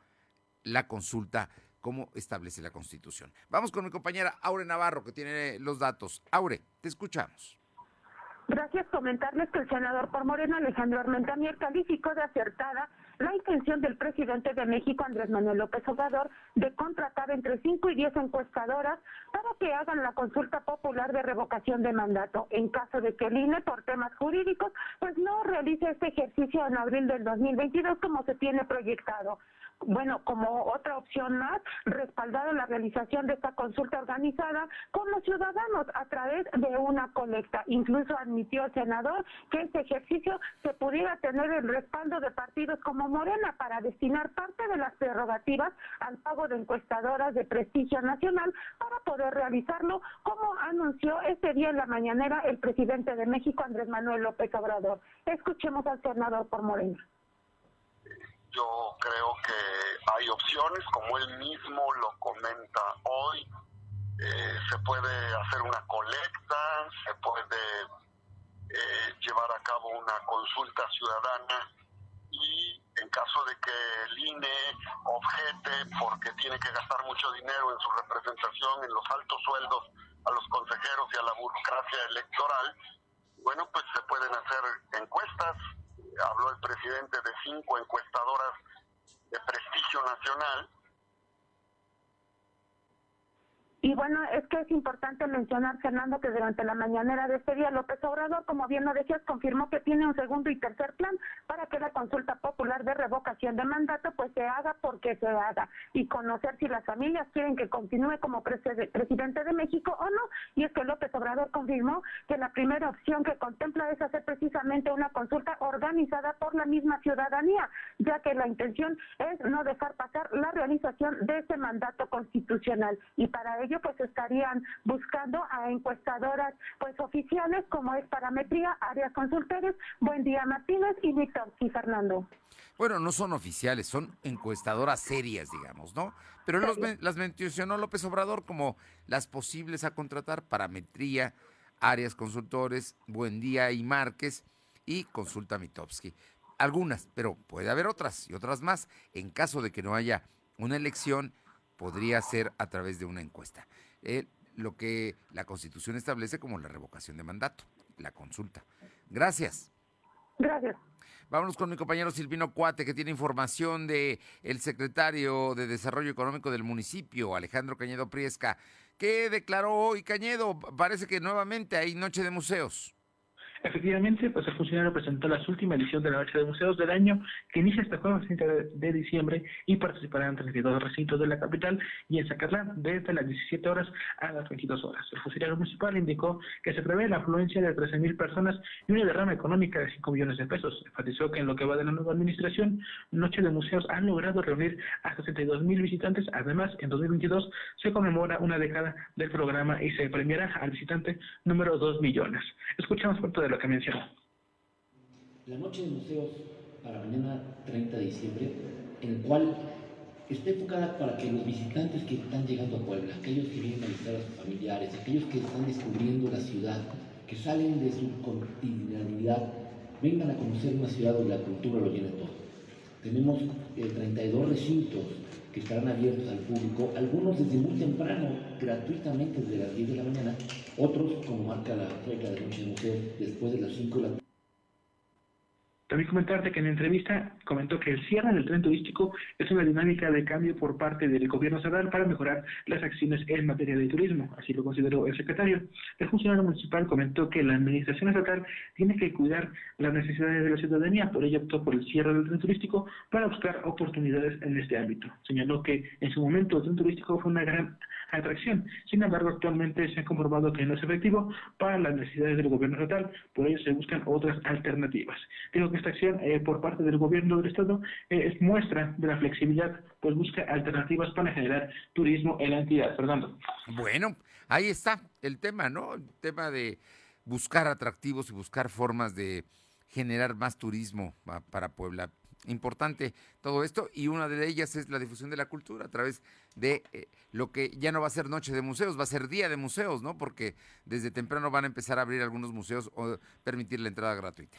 [0.64, 3.34] la consulta como establece la Constitución.
[3.50, 6.22] Vamos con mi compañera Aure Navarro, que tiene los datos.
[6.32, 7.61] Aure, te escuchamos.
[8.52, 8.86] Gracias.
[8.88, 14.54] Comentarles que el senador por Morena, Alejandro Armentamier, calificó de acertada la intención del presidente
[14.54, 19.00] de México, Andrés Manuel López Obrador, de contratar entre 5 y 10 encuestadoras
[19.32, 22.48] para que hagan la consulta popular de revocación de mandato.
[22.50, 26.78] En caso de que el INE, por temas jurídicos, pues no realice este ejercicio en
[26.78, 29.40] abril del 2022 como se tiene proyectado
[29.86, 35.88] bueno, como otra opción más, respaldado la realización de esta consulta organizada con los ciudadanos
[35.94, 37.64] a través de una colecta.
[37.68, 43.10] Incluso admitió el senador que este ejercicio se pudiera tener el respaldo de partidos como
[43.10, 49.00] Morena para destinar parte de las prerrogativas al pago de encuestadoras de prestigio nacional para
[49.06, 54.24] poder realizarlo, como anunció este día en la mañanera el presidente de México, Andrés Manuel
[54.24, 55.00] López Obrador.
[55.26, 56.98] Escuchemos al senador por Morena
[58.52, 63.48] yo creo que hay opciones, como él mismo lo comenta hoy,
[64.20, 67.84] eh, se puede hacer una colecta, se puede
[68.70, 71.72] eh, llevar a cabo una consulta ciudadana
[72.30, 77.80] y en caso de que el INE objete porque tiene que gastar mucho dinero en
[77.80, 79.90] su representación, en los altos sueldos
[80.26, 82.76] a los consejeros y a la burocracia electoral,
[83.44, 85.56] bueno, pues se pueden hacer encuestas,
[86.22, 88.54] habló el presidente de cinco encuestadoras
[89.30, 90.70] de prestigio nacional
[93.84, 97.72] Y bueno, es que es importante mencionar, Fernando, que durante la mañanera de este día,
[97.72, 101.18] López Obrador, como bien lo decías, confirmó que tiene un segundo y tercer plan
[101.48, 105.68] para que la consulta popular de revocación de mandato pues se haga porque se haga
[105.94, 110.30] y conocer si las familias quieren que continúe como presidente de México o no.
[110.54, 114.92] Y es que López Obrador confirmó que la primera opción que contempla es hacer precisamente
[114.92, 117.68] una consulta organizada por la misma ciudadanía,
[117.98, 123.00] ya que la intención es no dejar pasar la realización de ese mandato constitucional.
[123.16, 130.24] Y para pues estarían buscando a encuestadoras pues oficiales como es Parametría, Áreas Consultores, Buen
[130.24, 132.28] Día Martínez y Víctor y Fernando.
[132.78, 136.14] Bueno, no son oficiales, son encuestadoras serias, digamos, ¿no?
[136.46, 141.36] Pero los, las mencionó López Obrador como las posibles a contratar, Parametría,
[141.80, 144.44] Áreas Consultores, Buen Día y Márquez
[144.86, 146.14] y Consulta Mitowski.
[146.58, 150.24] Algunas, pero puede haber otras y otras más en caso de que no haya
[150.58, 151.34] una elección
[151.82, 153.68] podría ser a través de una encuesta.
[154.04, 157.64] Eh, lo que la Constitución establece como la revocación de mandato,
[157.98, 158.64] la consulta.
[159.10, 159.72] Gracias.
[160.38, 160.76] Gracias.
[161.32, 166.52] Vámonos con mi compañero Silvino Cuate, que tiene información de el secretario de Desarrollo Económico
[166.52, 168.60] del municipio, Alejandro Cañedo Priesca.
[169.00, 170.60] ¿Qué declaró hoy Cañedo?
[170.60, 172.94] Parece que nuevamente hay noche de museos.
[173.64, 177.24] Efectivamente, pues el funcionario presentó la última edición de la Noche de Museos del año,
[177.54, 182.18] que inicia este jueves 30 de, diciembre y participarán 32 recintos de la capital y
[182.18, 183.88] en Zacatlán desde las 17 horas
[184.20, 185.06] a las 22 horas.
[185.12, 189.34] El funcionario municipal indicó que se prevé la afluencia de 13.000 personas y una derrama
[189.34, 190.82] económica de 5 millones de pesos.
[190.88, 194.42] Enfatizó que en lo que va de la nueva administración, Noche de Museos han logrado
[194.42, 196.26] reunir a 62.000 visitantes.
[196.34, 201.78] Además, en 2022 se conmemora una década del programa y se premiará al visitante número
[201.78, 202.42] 2 millones.
[202.80, 203.68] Escuchamos parte de lo que.
[205.48, 206.30] La noche de museos
[206.84, 208.52] para mañana 30 de diciembre,
[209.02, 209.56] en el cual
[210.30, 213.88] está enfocada para que los visitantes que están llegando a Puebla, aquellos que vienen a
[213.88, 216.80] visitar a sus familiares, aquellos que están descubriendo la ciudad,
[217.28, 219.52] que salen de su cotidianidad,
[220.02, 222.30] vengan a conocer una ciudad donde la cultura lo llena todo.
[223.04, 223.42] Tenemos
[223.76, 225.04] 32 eh, recintos
[225.52, 230.04] que estarán abiertos al público, algunos desde muy temprano, gratuitamente desde las 10 de la
[230.04, 230.36] mañana,
[230.78, 234.10] otros, como marca la regla de Noche de Museo, después de las 5 de la
[234.10, 234.21] tarde.
[235.92, 239.66] También comentarte que en la entrevista comentó que el cierre del tren turístico es una
[239.66, 243.90] dinámica de cambio por parte del gobierno estatal para mejorar las acciones en materia de
[243.90, 245.62] turismo, así lo consideró el secretario.
[246.00, 248.46] El funcionario municipal comentó que la administración estatal
[248.78, 252.26] tiene que cuidar las necesidades de la ciudadanía, por ello optó por el cierre del
[252.26, 255.10] tren turístico para buscar oportunidades en este ámbito.
[255.28, 257.78] Señaló que en su momento el tren turístico fue una gran
[258.12, 258.66] atracción.
[258.90, 262.82] Sin embargo, actualmente se ha comprobado que no es efectivo para las necesidades del gobierno
[262.82, 265.18] estatal, por ello se buscan otras alternativas.
[265.54, 269.08] Digo que esta acción eh, por parte del gobierno del estado eh, es muestra de
[269.08, 272.96] la flexibilidad, pues busca alternativas para generar turismo en la entidad.
[272.96, 273.38] Fernando.
[273.76, 274.16] Bueno,
[274.48, 275.96] ahí está el tema, ¿no?
[275.96, 276.80] El tema de
[277.26, 279.44] buscar atractivos y buscar formas de
[279.90, 281.16] generar más turismo
[281.52, 282.10] para Puebla
[282.48, 286.22] importante todo esto y una de ellas es la difusión de la cultura a través
[286.56, 289.28] de eh, lo que ya no va a ser noche de museos, va a ser
[289.28, 290.18] día de museos, ¿no?
[290.18, 294.58] Porque desde temprano van a empezar a abrir algunos museos o permitir la entrada gratuita.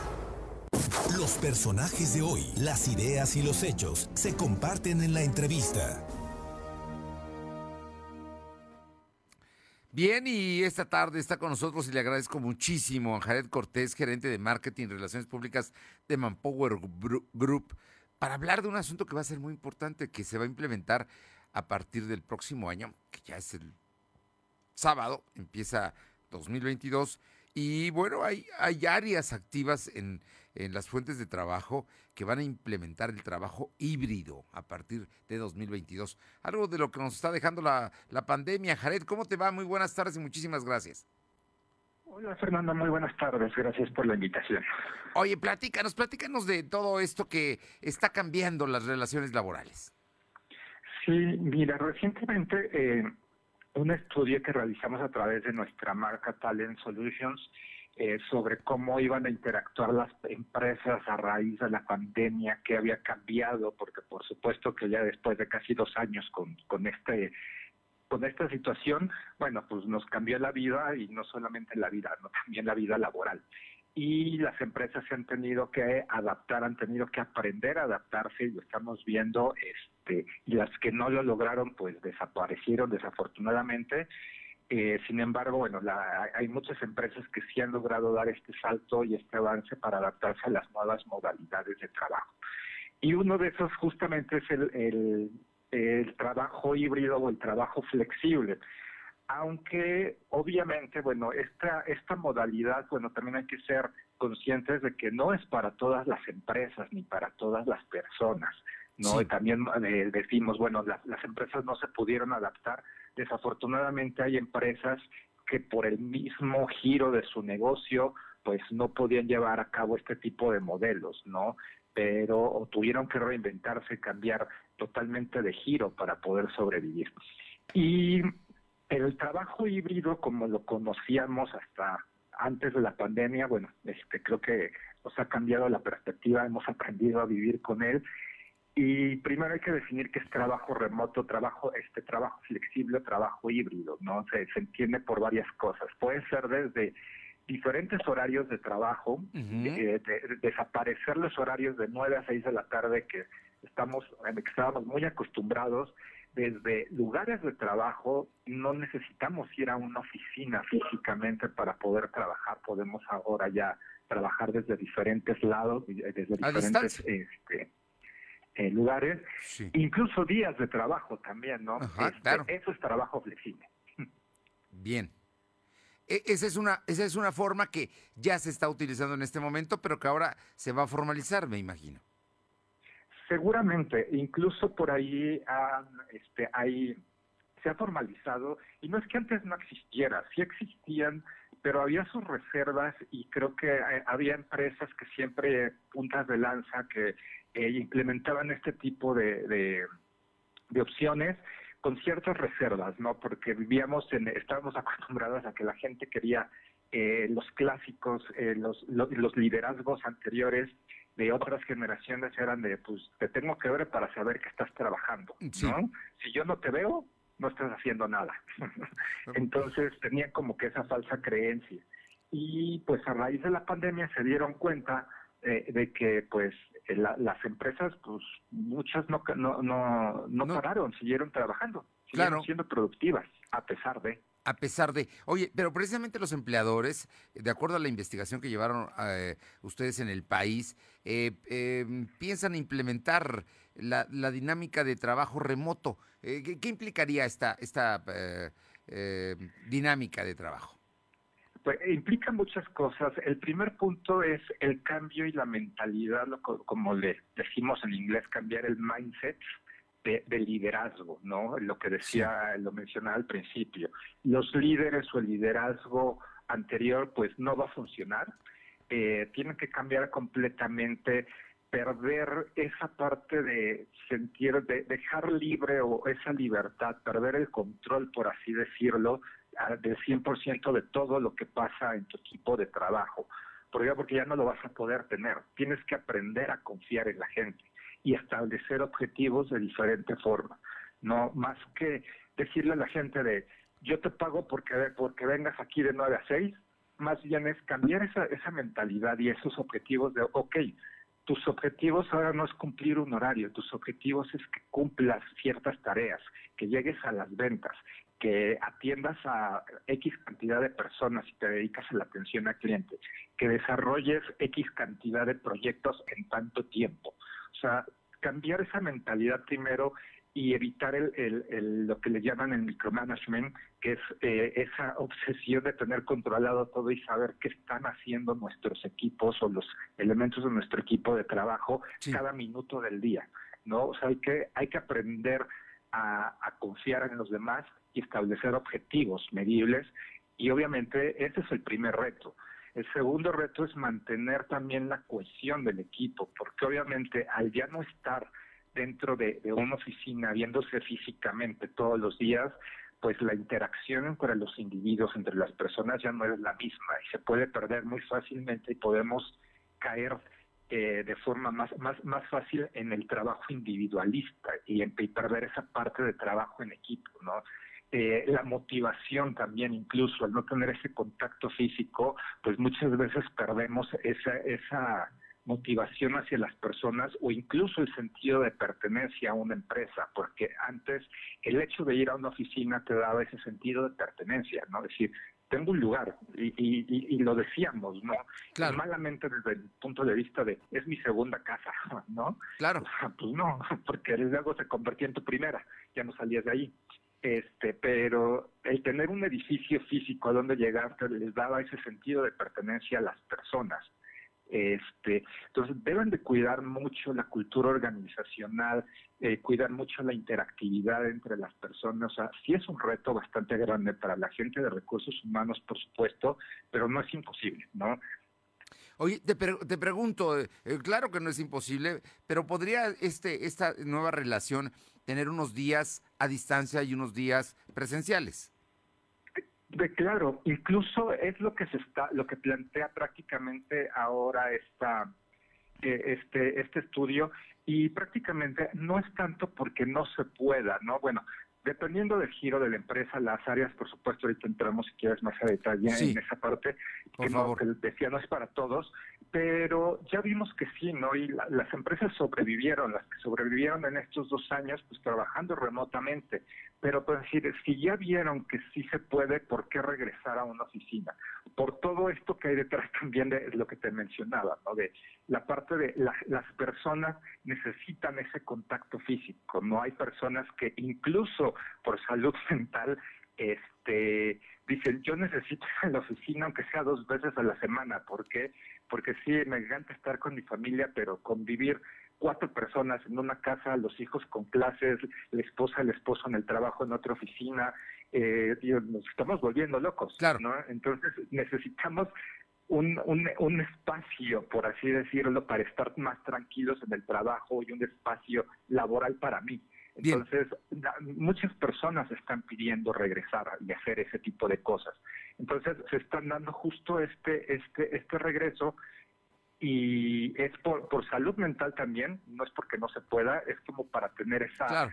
[1.17, 6.07] Los personajes de hoy, las ideas y los hechos se comparten en la entrevista.
[9.91, 14.29] Bien, y esta tarde está con nosotros y le agradezco muchísimo a Jared Cortés, gerente
[14.29, 15.73] de Marketing y Relaciones Públicas
[16.07, 16.79] de Manpower
[17.33, 17.77] Group,
[18.17, 20.47] para hablar de un asunto que va a ser muy importante, que se va a
[20.47, 21.07] implementar
[21.51, 23.73] a partir del próximo año, que ya es el
[24.73, 25.93] sábado, empieza
[26.29, 27.19] 2022.
[27.53, 30.23] Y bueno, hay, hay áreas activas en,
[30.55, 35.37] en las fuentes de trabajo que van a implementar el trabajo híbrido a partir de
[35.37, 36.17] 2022.
[36.43, 38.75] Algo de lo que nos está dejando la, la pandemia.
[38.75, 39.51] Jared, ¿cómo te va?
[39.51, 41.07] Muy buenas tardes y muchísimas gracias.
[42.13, 44.61] Hola Fernando, muy buenas tardes, gracias por la invitación.
[45.15, 49.93] Oye, platícanos, platícanos de todo esto que está cambiando las relaciones laborales.
[51.05, 53.03] Sí, mira, recientemente eh,
[53.75, 57.49] un estudio que realizamos a través de nuestra marca Talent Solutions
[57.97, 63.01] eh, sobre cómo iban a interactuar las empresas a raíz de la pandemia, qué había
[63.01, 67.31] cambiado, porque por supuesto que ya después de casi dos años con, con este
[68.07, 72.29] con esta situación, bueno, pues nos cambió la vida y no solamente la vida, no
[72.43, 73.41] también la vida laboral.
[73.95, 78.51] Y las empresas se han tenido que adaptar, han tenido que aprender a adaptarse y
[78.51, 84.09] lo estamos viendo, este, y las que no lo lograron, pues desaparecieron desafortunadamente.
[84.73, 85.81] Eh, sin embargo, bueno,
[86.33, 90.41] hay muchas empresas que sí han logrado dar este salto y este avance para adaptarse
[90.45, 92.33] a las nuevas modalidades de trabajo.
[93.01, 95.29] Y uno de esos justamente es el
[95.71, 98.59] el trabajo híbrido o el trabajo flexible.
[99.27, 105.33] Aunque obviamente, bueno, esta, esta modalidad, bueno, también hay que ser conscientes de que no
[105.33, 108.53] es para todas las empresas ni para todas las personas.
[109.01, 109.21] ¿No?
[109.21, 112.83] Y también eh, decimos, bueno, las empresas no se pudieron adaptar.
[113.15, 115.01] Desafortunadamente hay empresas
[115.47, 120.15] que por el mismo giro de su negocio, pues no podían llevar a cabo este
[120.15, 121.57] tipo de modelos, ¿no?
[121.93, 124.47] Pero tuvieron que reinventarse, cambiar
[124.77, 127.11] totalmente de giro para poder sobrevivir.
[127.73, 128.21] Y
[128.89, 132.05] el trabajo híbrido, como lo conocíamos hasta
[132.39, 134.71] antes de la pandemia, bueno, este, creo que
[135.03, 138.03] nos ha cambiado la perspectiva, hemos aprendido a vivir con él.
[138.75, 143.97] Y primero hay que definir qué es trabajo remoto, trabajo, este trabajo flexible, trabajo híbrido,
[143.99, 144.25] ¿no?
[144.31, 145.87] Se, se entiende por varias cosas.
[145.99, 146.93] Puede ser desde
[147.47, 150.01] diferentes horarios de trabajo, eh,
[150.41, 153.25] desaparecer los horarios de 9 a 6 de la tarde que
[153.63, 155.93] estamos, que estábamos muy acostumbrados,
[156.33, 163.01] desde lugares de trabajo no necesitamos ir a una oficina físicamente para poder trabajar, podemos
[163.09, 167.69] ahora ya trabajar desde diferentes lados, desde diferentes este,
[168.55, 169.21] eh, lugares,
[169.73, 171.79] incluso días de trabajo también, ¿no?
[171.81, 173.65] Este, eso es trabajo flexible.
[174.69, 175.09] Bien.
[176.07, 179.39] E, esa es, una, esa es una forma que ya se está utilizando en este
[179.39, 182.01] momento, pero que ahora se va a formalizar, me imagino.
[183.29, 185.41] Seguramente, incluso por ahí
[186.11, 187.01] este, hay,
[187.63, 191.23] se ha formalizado, y no es que antes no existiera, sí existían,
[191.61, 196.87] pero había sus reservas y creo que eh, había empresas que siempre puntas de lanza
[196.93, 197.15] que
[197.53, 201.37] eh, implementaban este tipo de, de, opciones
[201.81, 203.19] con ciertas reservas, ¿no?
[203.19, 206.49] Porque vivíamos en, estábamos acostumbrados a que la gente quería
[206.91, 208.23] eh, los clásicos,
[208.55, 210.69] los, los, liderazgos anteriores
[211.15, 215.35] de otras generaciones eran de, pues, te tengo que ver para saber que estás trabajando,
[215.39, 215.91] ¿no?
[216.21, 217.05] Si yo no te veo,
[217.41, 218.33] no estás haciendo nada.
[219.35, 221.81] Entonces tenían como que esa falsa creencia.
[222.31, 225.07] Y pues a raíz de la pandemia se dieron cuenta
[225.41, 226.53] eh, de que pues
[226.87, 233.65] las empresas, pues muchas no, no, no, no, pararon, siguieron trabajando, siguieron siendo productivas, a
[233.65, 234.21] pesar de.
[234.43, 238.89] A pesar de, oye, pero precisamente los empleadores, de acuerdo a la investigación que llevaron
[238.99, 240.75] eh, ustedes en el país,
[241.05, 243.45] eh, em, piensan implementar
[243.75, 245.97] la, dinámica de trabajo remoto.
[246.21, 248.03] Eh, ¿qué, implicaría esta, esta
[249.67, 250.81] dinámica de trabajo?
[251.63, 253.13] Pues implica muchas cosas.
[253.23, 258.65] El primer punto es el cambio y la mentalidad, como le decimos en inglés, cambiar
[258.65, 259.37] el mindset
[260.03, 261.59] de, liderazgo, ¿no?
[261.59, 263.91] Lo que decía, lo mencionaba al principio.
[264.23, 268.27] Los líderes o el liderazgo anterior, pues no va a funcionar.
[268.89, 271.27] Eh, tienen que cambiar completamente,
[271.71, 278.27] perder esa parte de sentir, de dejar libre o esa libertad, perder el control, por
[278.27, 279.21] así decirlo,
[279.79, 283.27] del 100% de todo lo que pasa en tu equipo de trabajo.
[283.71, 285.37] ¿Por Porque ya no lo vas a poder tener.
[285.55, 287.63] Tienes que aprender a confiar en la gente
[288.03, 290.59] y establecer objetivos de diferente forma.
[291.01, 292.03] No más que
[292.35, 293.47] decirle a la gente de
[293.81, 296.53] yo te pago porque, porque vengas aquí de 9 a 6,
[296.97, 300.55] más bien es cambiar esa, esa mentalidad y esos objetivos de, ok,
[301.25, 306.21] tus objetivos ahora no es cumplir un horario, tus objetivos es que cumplas ciertas tareas,
[306.57, 307.75] que llegues a las ventas,
[308.19, 312.97] que atiendas a X cantidad de personas y te dedicas a la atención al cliente,
[313.37, 317.09] que desarrolles X cantidad de proyectos en tanto tiempo.
[317.09, 317.85] O sea,
[318.19, 319.93] cambiar esa mentalidad primero
[320.33, 321.11] y evitar el,
[321.49, 326.67] el, lo que le llaman el micromanagement, que es eh, esa obsesión de tener controlado
[326.67, 329.67] todo y saber qué están haciendo nuestros equipos o los
[329.97, 333.27] elementos de nuestro equipo de trabajo cada minuto del día,
[333.65, 333.87] ¿no?
[333.87, 335.45] O sea, hay que, hay que aprender
[335.91, 339.85] a, a confiar en los demás y establecer objetivos medibles
[340.37, 342.35] y obviamente ese es el primer reto.
[342.73, 347.81] El segundo reto es mantener también la cohesión del equipo, porque obviamente al ya no
[347.81, 348.31] estar
[348.73, 352.51] dentro de, una oficina, viéndose físicamente todos los días,
[352.99, 357.09] pues la interacción entre los individuos, entre las personas ya no es la misma y
[357.11, 359.39] se puede perder muy fácilmente y podemos
[359.79, 360.17] caer
[360.69, 365.63] eh, de forma más, más, más fácil en el trabajo individualista y, en, perder esa
[365.63, 367.43] parte de trabajo en equipo, ¿no?
[367.91, 373.85] Eh, la motivación también, incluso al no tener ese contacto físico, pues muchas veces perdemos
[374.03, 375.11] esa, esa
[375.45, 381.03] motivación hacia las personas o incluso el sentido de pertenencia a una empresa, porque antes
[381.41, 384.83] el hecho de ir a una oficina te daba ese sentido de pertenencia, ¿no?
[384.83, 385.11] Es decir,
[385.49, 388.13] tengo un lugar y, y, lo decíamos, ¿no?
[388.53, 388.77] Claro.
[388.77, 391.71] Malamente desde el punto de vista de es mi segunda casa,
[392.07, 392.39] ¿no?
[392.57, 392.83] Claro.
[393.17, 395.63] pues no, porque luego se convertía en tu primera,
[395.95, 396.73] ya no salías de ahí.
[397.21, 402.31] Este, pero el tener un edificio físico a donde llegar les daba ese sentido de
[402.31, 403.85] pertenencia a las personas.
[404.51, 408.83] Este, entonces deben de cuidar mucho la cultura organizacional,
[409.21, 412.11] eh, cuidar mucho la interactividad entre las personas.
[412.11, 415.77] O sea, sí es un reto bastante grande para la gente de recursos humanos, por
[415.77, 416.37] supuesto,
[416.69, 417.97] pero no es imposible, ¿no?
[418.97, 420.49] Oye, te, te pregunto, eh,
[420.83, 424.73] claro que no es imposible, pero podría este, esta nueva relación
[425.05, 428.51] tener unos días a distancia y unos días presenciales.
[429.71, 435.13] De claro, incluso es lo que se está, lo que plantea prácticamente ahora esta,
[435.81, 437.31] eh, este, este estudio
[437.65, 440.99] y prácticamente no es tanto porque no se pueda, ¿no?
[440.99, 441.23] Bueno,
[441.63, 445.35] dependiendo del giro de la empresa, las áreas, por supuesto, ahorita entramos si quieres más
[445.41, 446.75] a detalle en esa parte,
[447.17, 448.91] que, no, que decía no es para todos,
[449.31, 451.15] pero ya vimos que sí, ¿no?
[451.15, 456.43] Y las empresas sobrevivieron, las que sobrevivieron en estos dos años, pues trabajando remotamente.
[456.81, 460.63] Pero pues decir, si ya vieron que sí se puede, ¿por qué regresar a una
[460.63, 461.15] oficina?
[461.55, 464.75] Por todo esto que hay detrás también de lo que te mencionaba, ¿no?
[464.75, 464.91] De
[465.27, 465.93] la parte de
[466.27, 467.15] las personas
[467.45, 469.81] necesitan ese contacto físico, ¿no?
[469.81, 472.97] Hay personas que incluso por salud mental
[473.37, 478.03] este dicen yo necesito ir a la oficina aunque sea dos veces a la semana
[478.05, 478.53] ¿por qué?
[478.91, 481.81] Porque sí me encanta estar con mi familia pero convivir
[482.19, 484.99] cuatro personas en una casa los hijos con clases
[485.31, 487.73] la esposa el esposo en el trabajo en otra oficina
[488.11, 490.39] eh, nos estamos volviendo locos claro.
[490.39, 490.53] ¿no?
[490.67, 492.09] entonces necesitamos
[492.67, 497.71] un, un, un, espacio, por así decirlo, para estar más tranquilos en el trabajo y
[497.73, 499.61] un espacio laboral para mí.
[499.95, 500.47] Entonces,
[501.01, 504.93] muchas personas están pidiendo regresar y hacer ese tipo de cosas.
[505.37, 508.75] Entonces, se están dando justo este, este, este regreso
[509.61, 513.87] y es por, por salud mental también, no es porque no se pueda, es como
[513.87, 514.87] para tener esa,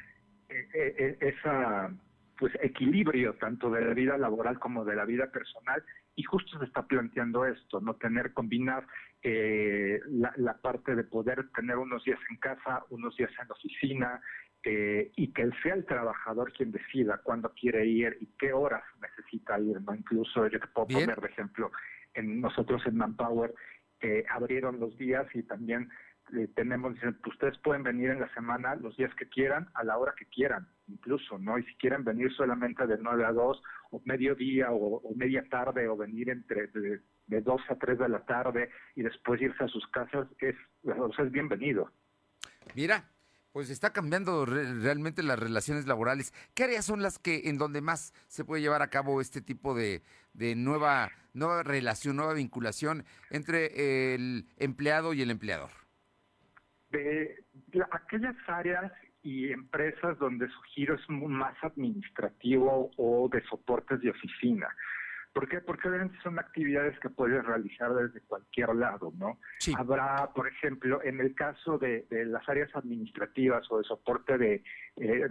[0.48, 1.90] eh, eh, eh, esa
[2.38, 5.82] pues equilibrio tanto de la vida laboral como de la vida personal.
[6.14, 8.86] Y justo se está planteando esto, no tener combinar
[9.22, 14.20] la, la, parte de poder tener unos días en casa, unos días en la oficina,
[14.64, 19.58] eh, y que sea el trabajador quien decida cuándo quiere ir y qué horas necesita
[19.58, 19.94] ir, ¿no?
[19.94, 21.70] Incluso yo te puedo poner de ejemplo,
[22.14, 23.54] en nosotros en Manpower
[24.00, 25.88] eh, abrieron los días y también
[26.36, 29.84] eh, tenemos, dicen, pues ustedes pueden venir en la semana los días que quieran, a
[29.84, 31.58] la hora que quieran, incluso, ¿no?
[31.58, 35.88] Y si quieren venir solamente de 9 a 2, o mediodía, o, o media tarde,
[35.88, 39.68] o venir entre de, de 2 a 3 de la tarde y después irse a
[39.68, 41.90] sus casas, es, o sea, es bienvenido.
[42.74, 43.04] Mira,
[43.58, 46.32] pues está cambiando realmente las relaciones laborales.
[46.54, 49.74] ¿Qué áreas son las que en donde más se puede llevar a cabo este tipo
[49.74, 50.00] de,
[50.54, 55.70] nueva, nueva relación, nueva vinculación entre el empleado y el empleador?
[56.92, 57.34] De
[57.90, 58.92] aquellas áreas
[59.24, 64.68] y empresas donde su giro es más administrativo o de soportes de oficina.
[65.38, 65.60] ¿Por qué?
[65.60, 69.38] Porque obviamente son actividades que puedes realizar desde cualquier lado, ¿no?
[69.76, 74.64] Habrá, por ejemplo, en el caso de, las áreas administrativas o de soporte de,
[74.96, 75.28] eh,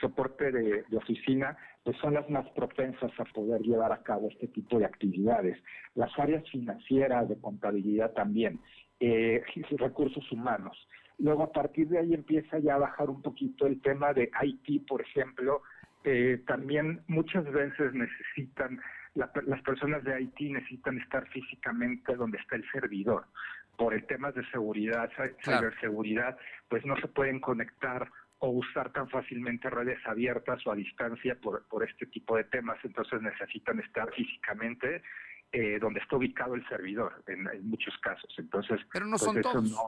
[0.00, 4.76] soporte de, oficina, pues son las más propensas a poder llevar a cabo este tipo
[4.80, 5.56] de actividades.
[5.94, 8.58] Las áreas financieras, de contabilidad también.
[8.98, 9.44] eh,
[9.78, 10.76] recursos humanos.
[11.18, 14.84] Luego a partir de ahí empieza ya a bajar un poquito el tema de IT,
[14.88, 15.62] por ejemplo.
[16.02, 18.80] Eh, también muchas veces necesitan,
[19.14, 23.26] las personas de IT necesitan estar físicamente donde está el servidor.
[23.76, 25.10] Por el tema de seguridad,
[25.44, 26.36] ciberseguridad,
[26.68, 31.64] pues no se pueden conectar o usar tan fácilmente redes abiertas o a distancia por,
[31.66, 35.02] por este tipo de temas, entonces necesitan estar físicamente
[35.50, 38.32] eh, donde está ubicado el servidor en, muchos casos.
[38.36, 39.82] Entonces, pero no pues son todos.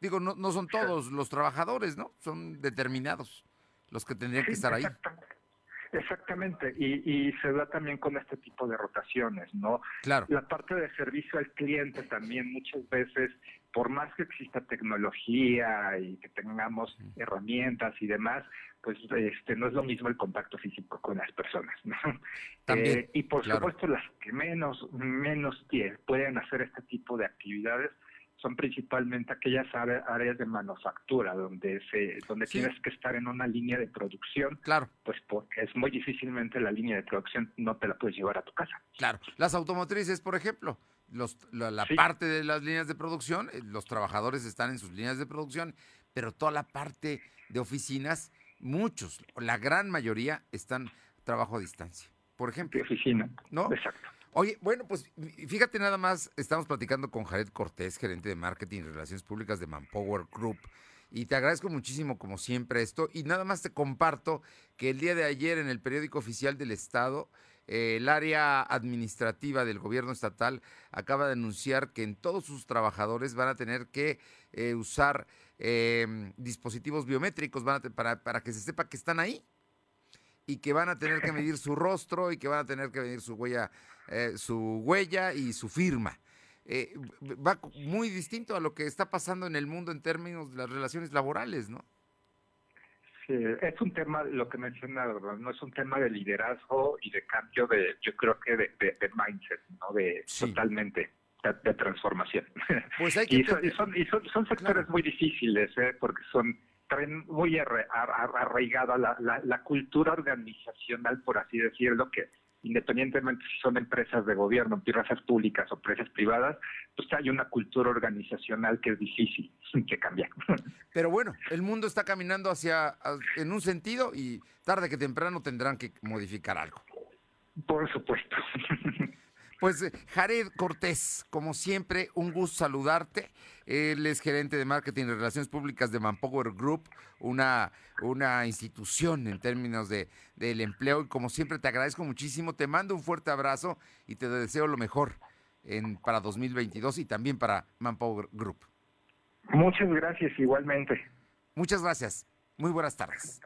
[0.00, 2.12] Digo, no, no son todos los trabajadores, ¿no?
[2.20, 3.44] Son determinados
[3.90, 4.84] los que tendrían que estar ahí.
[5.92, 9.80] Exactamente, y, y se da también con este tipo de rotaciones, ¿no?
[10.02, 10.26] Claro.
[10.28, 13.32] La parte de servicio al cliente también muchas veces,
[13.72, 18.44] por más que exista tecnología y que tengamos herramientas y demás,
[18.82, 21.96] pues este no es lo mismo el contacto físico con las personas, ¿no?
[22.64, 25.66] También, eh, y por supuesto las que menos menos
[26.06, 27.90] pueden hacer este tipo de actividades
[28.40, 33.78] son principalmente aquellas áreas de manufactura donde se donde tienes que estar en una línea
[33.78, 34.58] de producción.
[34.62, 34.88] Claro.
[35.04, 38.42] Pues porque es muy difícilmente la línea de producción no te la puedes llevar a
[38.42, 38.80] tu casa.
[38.96, 39.20] Claro.
[39.36, 40.78] Las automotrices, por ejemplo,
[41.10, 45.18] los, la, parte de las líneas de producción, eh, los trabajadores están en sus líneas
[45.18, 45.74] de producción,
[46.14, 50.90] pero toda la parte de oficinas, muchos, la gran mayoría están
[51.24, 52.08] trabajo a distancia.
[52.36, 52.78] Por ejemplo.
[52.78, 53.28] De oficina.
[53.50, 53.72] ¿No?
[53.72, 54.08] Exacto.
[54.32, 55.10] Oye, bueno, pues
[55.48, 59.66] fíjate nada más, estamos platicando con Jared Cortés, gerente de marketing y relaciones públicas de
[59.66, 60.58] Manpower Group.
[61.10, 63.08] Y te agradezco muchísimo, como siempre, esto.
[63.12, 64.42] Y nada más te comparto
[64.76, 67.28] que el día de ayer en el periódico oficial del Estado,
[67.66, 70.62] eh, el área administrativa del gobierno estatal
[70.92, 74.20] acaba de anunciar que en todos sus trabajadores van a tener que
[74.52, 75.26] eh, usar
[75.58, 79.44] em, dispositivos biométricos para, para que se sepa que están ahí
[80.50, 83.00] y que van a tener que medir su rostro y que van a tener que
[83.00, 83.70] medir su huella
[84.10, 86.18] eh, su huella y su firma.
[86.64, 86.94] Eh,
[87.46, 90.70] va muy distinto a lo que está pasando en el mundo en términos de las
[90.70, 91.84] relaciones laborales, ¿no?
[93.26, 97.24] Sí, es un tema, lo que menciona, no es un tema de liderazgo y de
[97.26, 99.94] cambio de, yo creo que de, mindset, ¿no?
[99.94, 101.10] De totalmente
[101.62, 102.44] de, transformación.
[102.98, 105.96] Pues y, son, y, son, sectores muy difíciles, ¿eh?
[106.00, 106.58] porque son
[107.26, 112.30] muy arraigada la, la, la, cultura organizacional, por así decirlo, que
[112.62, 116.56] independientemente si son empresas de gobierno, empresas públicas o empresas privadas,
[116.96, 119.52] pues hay una cultura organizacional que es difícil
[119.88, 120.30] que cambiar.
[120.92, 122.96] Pero bueno, el mundo está caminando hacia
[123.36, 126.82] en un sentido y tarde que temprano tendrán que modificar algo.
[127.66, 128.36] Por supuesto.
[129.60, 133.30] Pues eh, Jared Cortés, como siempre, un gusto saludarte.
[133.66, 136.88] Él es gerente de marketing y relaciones públicas de Manpower Group,
[137.20, 141.02] una, una institución en términos de, del empleo.
[141.02, 142.54] Y como siempre, te agradezco muchísimo.
[142.54, 145.16] Te mando un fuerte abrazo y te deseo lo mejor
[145.64, 148.64] en, para 2022 y también para Manpower Group.
[149.50, 150.98] Muchas gracias, igualmente.
[151.54, 152.26] Muchas gracias.
[152.56, 153.40] Muy buenas tardes.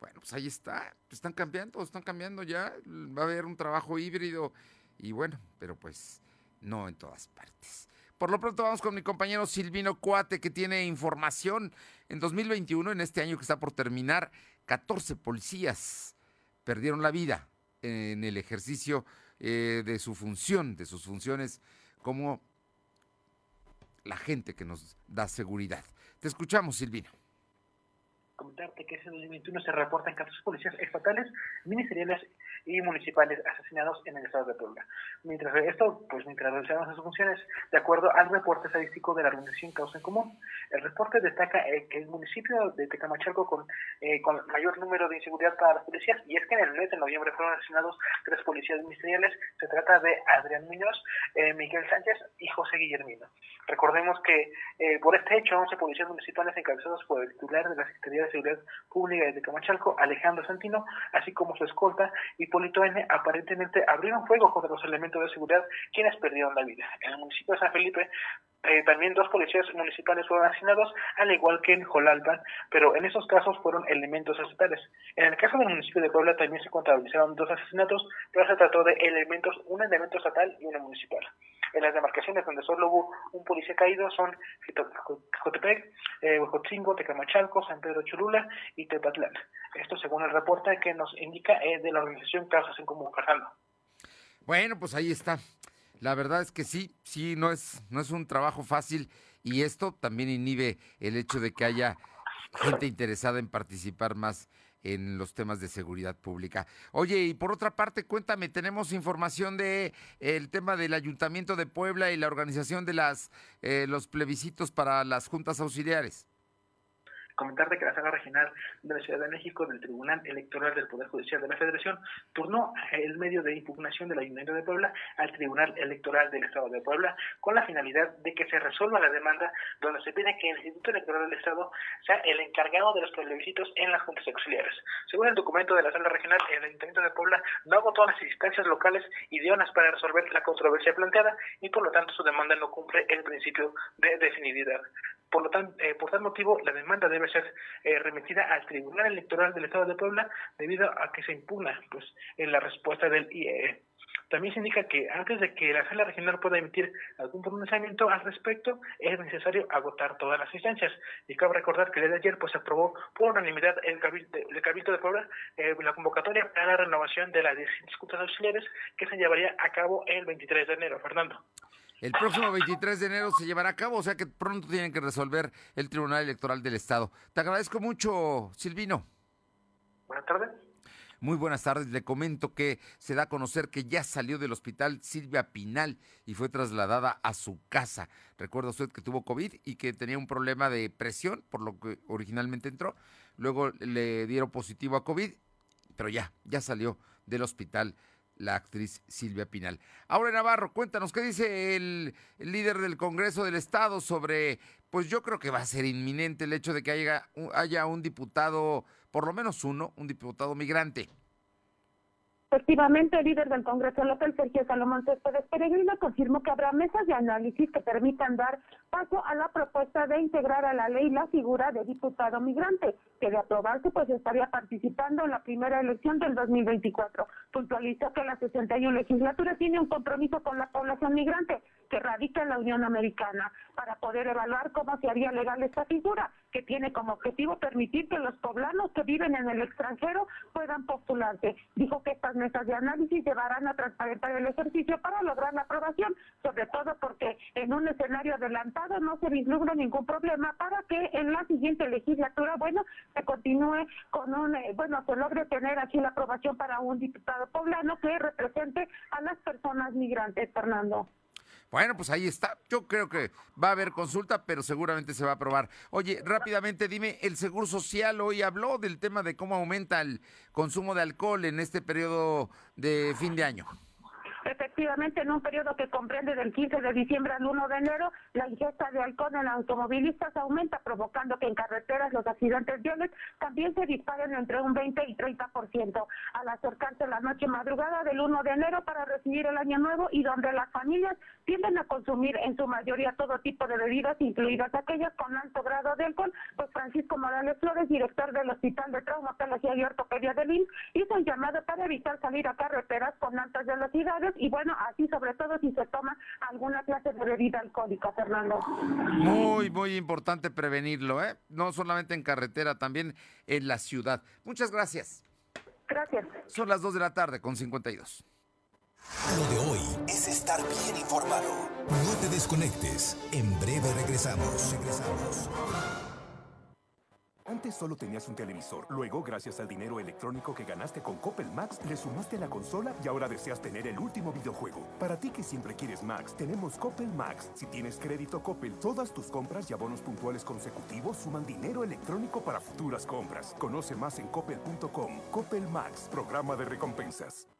[0.00, 0.94] Bueno, pues ahí está.
[1.10, 2.72] Están cambiando, están cambiando ya.
[2.86, 4.52] Va a haber un trabajo híbrido
[4.98, 6.22] y bueno, pero pues
[6.60, 7.88] no en todas partes.
[8.18, 11.72] Por lo pronto vamos con mi compañero Silvino Cuate que tiene información.
[12.08, 14.32] En 2021, en este año que está por terminar,
[14.66, 16.16] 14 policías
[16.64, 17.48] perdieron la vida
[17.80, 19.04] en el ejercicio
[19.38, 21.62] eh, de su función, de sus funciones
[22.02, 22.42] como
[24.02, 25.84] la gente que nos da seguridad.
[26.18, 27.10] Te escuchamos, Silvino
[28.38, 31.26] comentarte que ese 2021 se reportan 14 policías estatales,
[31.64, 32.22] ministeriales
[32.64, 34.84] y municipales asesinados en el estado de Puebla.
[35.24, 37.38] Mientras esto, pues mientras realizaban sus funciones,
[37.70, 40.38] de acuerdo al reporte estadístico de la organización Causa en Común,
[40.70, 43.66] el reporte destaca eh, que el municipio de Tecamachalco con,
[44.00, 46.90] eh, con mayor número de inseguridad para las policías, y es que en el mes
[46.90, 51.02] de noviembre fueron asesinados tres policías ministeriales, se trata de Adrián Muñoz,
[51.34, 53.26] eh, Miguel Sánchez y José Guillermino.
[53.66, 54.50] Recordemos que
[55.02, 58.58] por este hecho, 11 policías municipales encabezados por el titular de la Secretaría de Seguridad
[58.88, 64.52] Pública de Tecamachalco, Alejandro Santino, así como su escolta y Polito N aparentemente abrieron fuego
[64.52, 66.84] contra los elementos de seguridad quienes perdieron la vida.
[67.00, 68.08] En el municipio de San Felipe
[68.64, 72.40] eh, también dos policías municipales fueron asesinados, al igual que en Jolalpan,
[72.70, 74.80] pero en esos casos fueron elementos estatales.
[75.14, 78.82] En el caso del municipio de Puebla también se contabilizaron dos asesinatos, pero se trató
[78.82, 81.24] de elementos, un elemento estatal y uno municipal.
[81.72, 84.36] En las demarcaciones donde solo hubo un policía caído son
[85.42, 85.92] Jotepec,
[86.22, 89.32] eh, Huejotzingo, Tecamachalco, San Pedro Cholula y Tepatlán.
[89.74, 93.46] Esto según el reporte que nos indica eh, de la organización Causas en Común, Fernando.
[94.40, 95.38] Bueno, pues ahí está.
[96.00, 99.10] La verdad es que sí, sí, no es, no es un trabajo fácil
[99.42, 101.96] y esto también inhibe el hecho de que haya
[102.54, 104.48] gente interesada en participar más
[104.82, 106.66] en los temas de seguridad pública.
[106.92, 112.12] Oye, y por otra parte, cuéntame, tenemos información de el tema del Ayuntamiento de Puebla
[112.12, 113.30] y la organización de las
[113.62, 116.26] eh, los plebiscitos para las juntas auxiliares
[117.38, 121.06] comentarte que la sala regional de la Ciudad de México del Tribunal Electoral del Poder
[121.06, 121.96] Judicial de la Federación
[122.34, 126.80] turnó el medio de impugnación del Ayuntamiento de Puebla al Tribunal Electoral del Estado de
[126.80, 130.56] Puebla con la finalidad de que se resuelva la demanda donde se pide que el
[130.56, 131.70] Instituto Electoral del Estado
[132.04, 134.74] sea el encargado de los plebiscitos en las juntas auxiliares.
[135.08, 138.66] Según el documento de la sala regional, el Ayuntamiento de Puebla no agotó las instancias
[138.66, 143.06] locales idóneas para resolver la controversia planteada y por lo tanto su demanda no cumple
[143.08, 144.80] el principio de definibilidad.
[145.30, 147.52] Por, lo tanto, eh, por tal motivo, la demanda debe ser
[147.84, 152.04] eh, remitida al Tribunal Electoral del Estado de Puebla debido a que se impugna pues,
[152.36, 153.82] en la respuesta del IEE.
[154.30, 158.20] También se indica que antes de que la sala regional pueda emitir algún pronunciamiento al
[158.20, 160.92] respecto, es necesario agotar todas las instancias.
[161.26, 164.92] Y cabe recordar que el día de ayer pues, se aprobó por unanimidad el Cabildo,
[164.92, 168.64] de Puebla eh, la convocatoria para la renovación de las discutas auxiliares
[168.96, 171.00] que se llevaría a cabo el 23 de enero.
[171.00, 171.42] Fernando.
[172.00, 175.00] El próximo 23 de enero se llevará a cabo, o sea que pronto tienen que
[175.00, 177.10] resolver el Tribunal Electoral del Estado.
[177.32, 179.04] Te agradezco mucho, Silvino.
[180.06, 180.50] Buenas tardes.
[181.20, 181.88] Muy buenas tardes.
[181.88, 186.34] Le comento que se da a conocer que ya salió del hospital Silvia Pinal y
[186.34, 188.08] fue trasladada a su casa.
[188.36, 191.98] Recuerda usted que tuvo COVID y que tenía un problema de presión, por lo que
[192.06, 192.94] originalmente entró.
[193.36, 195.32] Luego le dieron positivo a COVID,
[195.96, 196.96] pero ya, ya salió
[197.26, 197.96] del hospital
[198.38, 199.78] la actriz Silvia Pinal.
[200.06, 204.58] Ahora Navarro, cuéntanos qué dice el, líder del Congreso del Estado sobre,
[204.90, 208.84] pues yo creo que va a ser inminente el hecho de que haya, un diputado,
[209.10, 211.08] por lo menos uno, un diputado migrante.
[212.50, 217.12] Efectivamente, el líder del Congreso local, Sergio Salomón Céspedes Peregrino, confirmó que habrá mesas de
[217.12, 221.70] análisis que permitan dar paso a la propuesta de integrar a la ley la figura
[221.72, 227.26] de diputado migrante, que de aprobarse pues estaría participando en la primera elección del 2024.
[227.52, 232.50] Puntualizó que la 61 legislatura tiene un compromiso con la población migrante que radica en
[232.50, 237.12] la Unión Americana para poder evaluar cómo se haría legal esta figura, que tiene como
[237.12, 241.56] objetivo permitir que los poblanos que viven en el extranjero puedan postularse.
[241.76, 246.14] Dijo que estas mesas de análisis llevarán a transparentar el ejercicio para lograr la aprobación,
[246.42, 251.32] sobre todo porque en un escenario adelantado no se vislumbra ningún problema para que en
[251.32, 252.84] la siguiente legislatura, bueno,
[253.14, 257.46] se continúe con un, eh, bueno, se logre tener aquí la aprobación para un diputado
[257.48, 261.08] poblano que represente a las personas migrantes, Fernando.
[261.70, 262.58] Bueno, pues ahí está.
[262.70, 263.30] Yo creo que
[263.62, 265.68] va a haber consulta, pero seguramente se va a aprobar.
[265.90, 270.94] Oye, rápidamente dime, el Seguro Social hoy habló del tema de cómo aumenta el consumo
[270.94, 273.66] de alcohol en este periodo de fin de año.
[274.48, 278.48] Efectivamente, en un periodo que comprende del 15 de diciembre al 1 de enero, la
[278.48, 283.84] ingesta de alcohol en automovilistas aumenta, provocando que en carreteras los accidentes viales también se
[283.84, 286.06] disparen entre un 20 y 30%.
[286.32, 290.22] Al acercarse la noche madrugada del 1 de enero para recibir el año nuevo y
[290.22, 295.12] donde las familias tienden a consumir en su mayoría todo tipo de bebidas, incluidas aquellas
[295.14, 299.84] con alto grado de alcohol, pues Francisco Morales Flores, director del Hospital de Traumatología y
[299.84, 304.48] Ortopedia del INS, hizo un llamado para evitar salir a carreteras con altas velocidades y
[304.48, 306.16] bueno, así sobre todo si se toma
[306.50, 308.58] alguna clase de bebida alcohólica, Fernando.
[308.60, 311.36] Muy, muy importante prevenirlo, ¿eh?
[311.48, 313.14] No solamente en carretera, también
[313.46, 314.22] en la ciudad.
[314.44, 315.24] Muchas gracias.
[315.88, 316.26] Gracias.
[316.46, 318.24] Son las 2 de la tarde con 52.
[319.36, 321.48] Lo de hoy es estar bien informado.
[321.88, 323.16] No te desconectes.
[323.32, 324.72] En breve regresamos.
[324.72, 325.48] Regresamos.
[327.48, 328.84] Antes solo tenías un televisor.
[328.90, 333.08] Luego, gracias al dinero electrónico que ganaste con Coppel Max, le sumaste la consola y
[333.08, 334.86] ahora deseas tener el último videojuego.
[334.98, 337.50] Para ti que siempre quieres Max, tenemos Coppel Max.
[337.54, 342.60] Si tienes crédito Coppel, todas tus compras y abonos puntuales consecutivos suman dinero electrónico para
[342.60, 343.56] futuras compras.
[343.58, 345.18] Conoce más en coppel.com.
[345.30, 347.48] Coppel Max, programa de recompensas.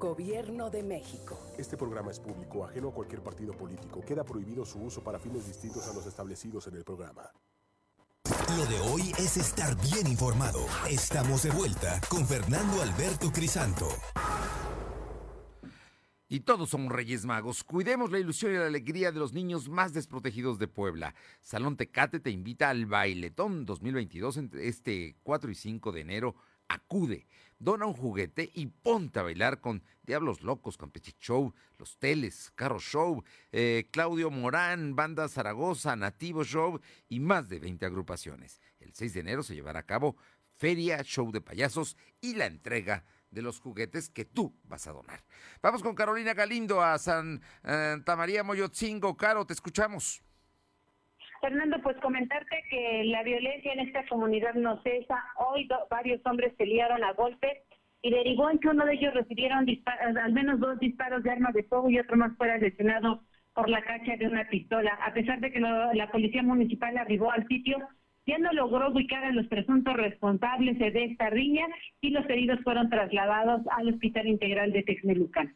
[0.00, 1.38] Gobierno de México.
[1.58, 4.00] Este programa es público, ajeno a cualquier partido político.
[4.00, 7.30] Queda prohibido su uso para fines distintos a los establecidos en el programa.
[8.56, 10.60] Lo de hoy es estar bien informado.
[10.88, 13.88] Estamos de vuelta con Fernando Alberto Crisanto.
[16.28, 17.62] Y todos somos Reyes Magos.
[17.62, 21.14] Cuidemos la ilusión y la alegría de los niños más desprotegidos de Puebla.
[21.42, 26.36] Salón Tecate te invita al Bailetón 2022 entre este 4 y 5 de enero.
[26.68, 27.26] Acude,
[27.60, 32.80] dona un juguete y ponte a bailar con Diablos Locos, Campeche Show, Los Teles, Carro
[32.80, 38.60] Show, eh, Claudio Morán, Banda Zaragoza, Nativo Show y más de 20 agrupaciones.
[38.80, 40.16] El 6 de enero se llevará a cabo
[40.56, 45.22] feria, show de payasos y la entrega de los juguetes que tú vas a donar.
[45.62, 49.16] Vamos con Carolina Galindo a Santa María Moyotzingo.
[49.16, 50.22] Caro, te escuchamos.
[51.40, 55.22] Fernando, pues comentarte que la violencia en esta comunidad no cesa.
[55.36, 57.58] Hoy varios hombres se liaron a golpes
[58.02, 59.66] y derivó en que uno de ellos recibieron
[59.96, 63.22] al menos dos disparos de armas de fuego y otro más fuera lesionado
[63.54, 64.98] por la cacha de una pistola.
[65.02, 67.76] A pesar de que la policía municipal arribó al sitio,
[68.26, 71.66] ya no logró ubicar a los presuntos responsables de esta riña
[72.00, 75.54] y los heridos fueron trasladados al Hospital Integral de Texmelucan.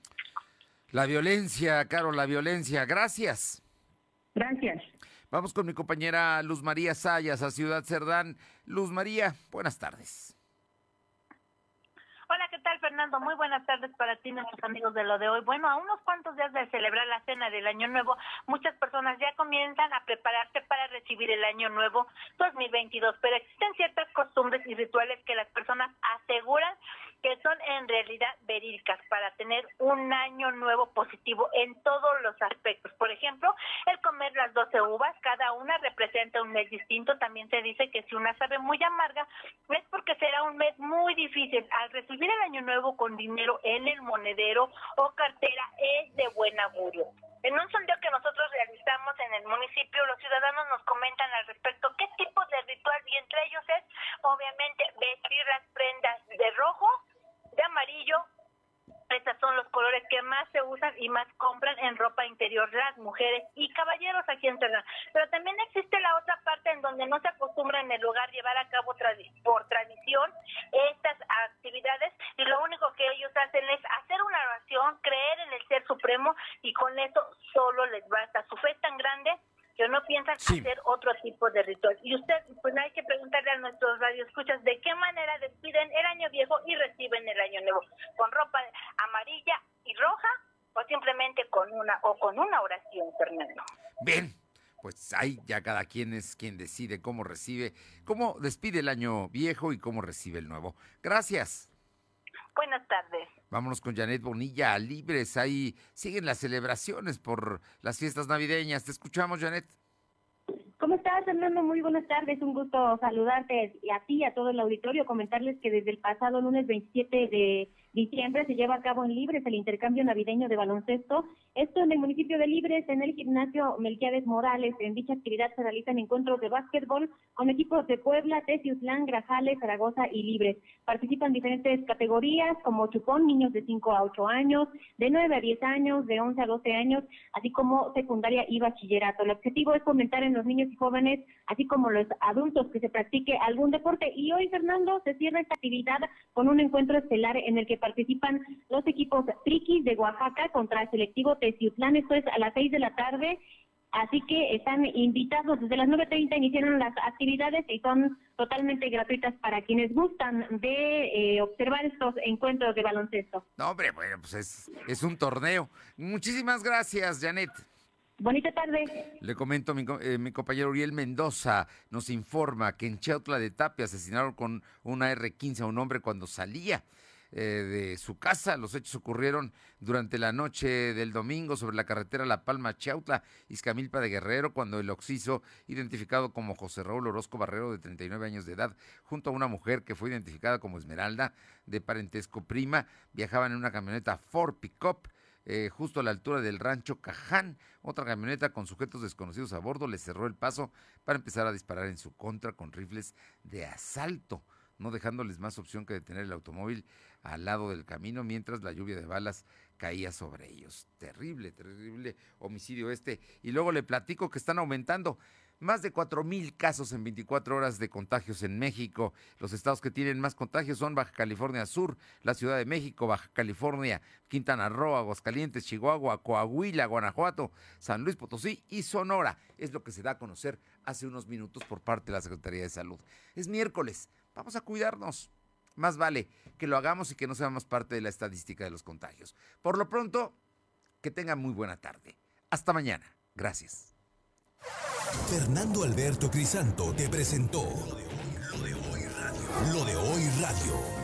[0.91, 2.85] La violencia, Caro, la violencia.
[2.85, 3.62] Gracias.
[4.35, 4.82] Gracias.
[5.35, 8.37] Vamos con mi compañera Luz María Sayas a Ciudad Cerdán.
[8.66, 10.39] Luz María, buenas tardes.
[12.28, 13.18] Hola, ¿qué tal, Fernando?
[13.18, 15.41] Muy buenas tardes para ti, nuestros amigos de lo de hoy.
[15.41, 18.16] Bueno, a unos cuantos días de celebrar la cena del Año Nuevo,
[18.47, 22.07] muchas personas ya comienzan a prepararse para recibir el Año Nuevo
[22.39, 25.91] 2022, pero existen ciertas costumbres y rituales que las personas
[26.22, 26.76] aseguran
[27.25, 32.93] que son en realidad verídicas para tener un año nuevo positivo en todos los aspectos.
[32.99, 33.57] Por ejemplo,
[33.87, 37.16] el comer las 12 uvas, cada una representa un mes distinto.
[37.16, 39.27] También se dice que si una sabe muy amarga,
[39.70, 41.66] es porque será un mes muy difícil.
[41.81, 46.61] Al recibir el año nuevo con dinero en el monedero o cartera es de buen
[46.61, 47.07] augurio.
[47.43, 51.95] En un sondeo que nosotros realizamos en el municipio, los ciudadanos nos comentan al respecto
[51.97, 53.85] qué tipo de ritual y entre ellos es
[54.22, 56.89] obviamente vestir las prendas de rojo,
[57.55, 58.17] de amarillo.
[59.09, 62.97] Estos son los colores que más se usan y más compran en ropa interior las
[62.99, 64.85] mujeres y caballeros aquí en Cerdán.
[65.13, 68.57] Pero también existe la otra parte en donde no se acostumbra en el lugar llevar
[68.59, 68.95] a cabo
[69.45, 70.33] por tradición
[70.73, 75.67] estas actividades y lo único que ellos hacen es hacer una oración, creer en el
[75.69, 77.21] Ser Supremo y con eso
[77.53, 78.45] solo les basta.
[78.49, 79.39] Su fe tan grande
[79.77, 81.99] que no piensan hacer otro tipo de ritual.
[82.03, 86.31] Y usted, pues hay que preguntarle a nuestros radioescuchas de qué manera despiden el año
[86.31, 87.81] viejo y reciben el año nuevo,
[88.16, 88.59] con ropa
[88.99, 90.29] amarilla y roja
[90.75, 93.62] o simplemente con una o con una oración, Fernando.
[94.03, 94.35] Bien,
[94.81, 97.72] pues ahí ya cada quien es quien decide cómo recibe,
[98.05, 100.77] cómo despide el año viejo y cómo recibe el nuevo.
[101.03, 101.74] Gracias.
[102.55, 103.29] Buenas tardes.
[103.51, 105.37] Vámonos con Janet Bonilla, libres.
[105.37, 108.85] Ahí siguen las celebraciones por las fiestas navideñas.
[108.85, 109.65] Te escuchamos, Janet.
[110.79, 111.63] ¿Cómo estás, Fernando?
[111.63, 112.41] Muy buenas tardes.
[112.43, 115.07] Un gusto saludarte y a ti y a todo el auditorio.
[115.07, 119.47] Comentarles que desde el pasado lunes 27 de diciembre se lleva a cabo en Libres
[119.47, 121.25] el intercambio navideño de baloncesto.
[121.55, 124.75] Esto en el municipio de Libres, en el gimnasio Melquiades Morales.
[124.81, 130.09] En dicha actividad se realizan encuentros de básquetbol con equipos de Puebla, Teciutlán, Grajales, Zaragoza
[130.11, 130.57] y Libres.
[130.85, 134.69] Participan diferentes categorías como chupón, niños de 5 a 8 años,
[134.99, 139.23] de 9 a 10 años, de 11 a 12 años, así como secundaria y bachillerato.
[139.23, 142.89] El objetivo es fomentar en los niños y jóvenes, así como los adultos, que se
[142.89, 144.13] practique algún deporte.
[144.17, 145.99] Y hoy, Fernando, se cierra esta actividad
[146.33, 150.91] con un encuentro estelar en el que participan los equipos Triquis de Oaxaca contra el
[150.91, 151.97] selectivo Teciutlán.
[151.97, 153.39] Esto es a las 6 de la tarde.
[153.93, 159.62] Así que están invitados, desde las 9.30 iniciaron las actividades y son totalmente gratuitas para
[159.62, 163.47] quienes gustan de eh, observar estos encuentros de baloncesto.
[163.57, 165.68] No, hombre, bueno, pues es, es un torneo.
[165.97, 167.51] Muchísimas gracias, Janet.
[168.18, 169.18] Bonita tarde.
[169.20, 173.85] Le comento, mi, eh, mi, compañero Uriel Mendoza nos informa que en Cheutla de Tapia
[173.85, 176.82] asesinaron con una R-15 a un hombre cuando salía
[177.37, 178.57] eh, de su casa.
[178.57, 184.01] Los hechos ocurrieron durante la noche del domingo sobre la carretera La Palma Chautla, Izcamilpa
[184.01, 188.53] de Guerrero, cuando el occiso, identificado como José Raúl Orozco Barrero, de 39 años de
[188.53, 191.35] edad, junto a una mujer que fue identificada como Esmeralda,
[191.66, 195.09] de parentesco prima, viajaban en una camioneta Ford Pickup.
[195.45, 197.59] Eh, justo a la altura del rancho Caján.
[197.82, 200.70] Otra camioneta con sujetos desconocidos a bordo le cerró el paso
[201.05, 204.45] para empezar a disparar en su contra con rifles de asalto
[204.78, 206.85] no dejándoles más opción que detener el automóvil
[207.25, 209.45] al lado del camino mientras la lluvia de balas
[209.77, 210.87] caía sobre ellos.
[210.99, 213.20] Terrible, terrible homicidio este.
[213.43, 215.18] Y luego le platico que están aumentando
[215.61, 219.14] más de cuatro mil casos en 24 horas de contagios en México.
[219.39, 223.31] Los estados que tienen más contagios son Baja California Sur, la Ciudad de México, Baja
[223.33, 229.39] California, Quintana Roo, Aguascalientes, Chihuahua, Coahuila, Guanajuato, San Luis Potosí y Sonora.
[229.57, 232.62] Es lo que se da a conocer hace unos minutos por parte de la Secretaría
[232.62, 233.01] de Salud.
[233.35, 234.11] Es miércoles.
[234.35, 235.31] Vamos a cuidarnos.
[235.75, 238.83] Más vale que lo hagamos y que no seamos parte de la estadística de los
[238.83, 239.35] contagios.
[239.62, 240.37] Por lo pronto,
[241.01, 242.16] Que tengan muy buena tarde.
[242.49, 243.05] Hasta mañana.
[243.35, 243.95] Gracias.
[245.29, 249.72] Fernando Alberto Crisanto te presentó Lo de hoy radio.
[249.72, 251.04] Lo de hoy radio.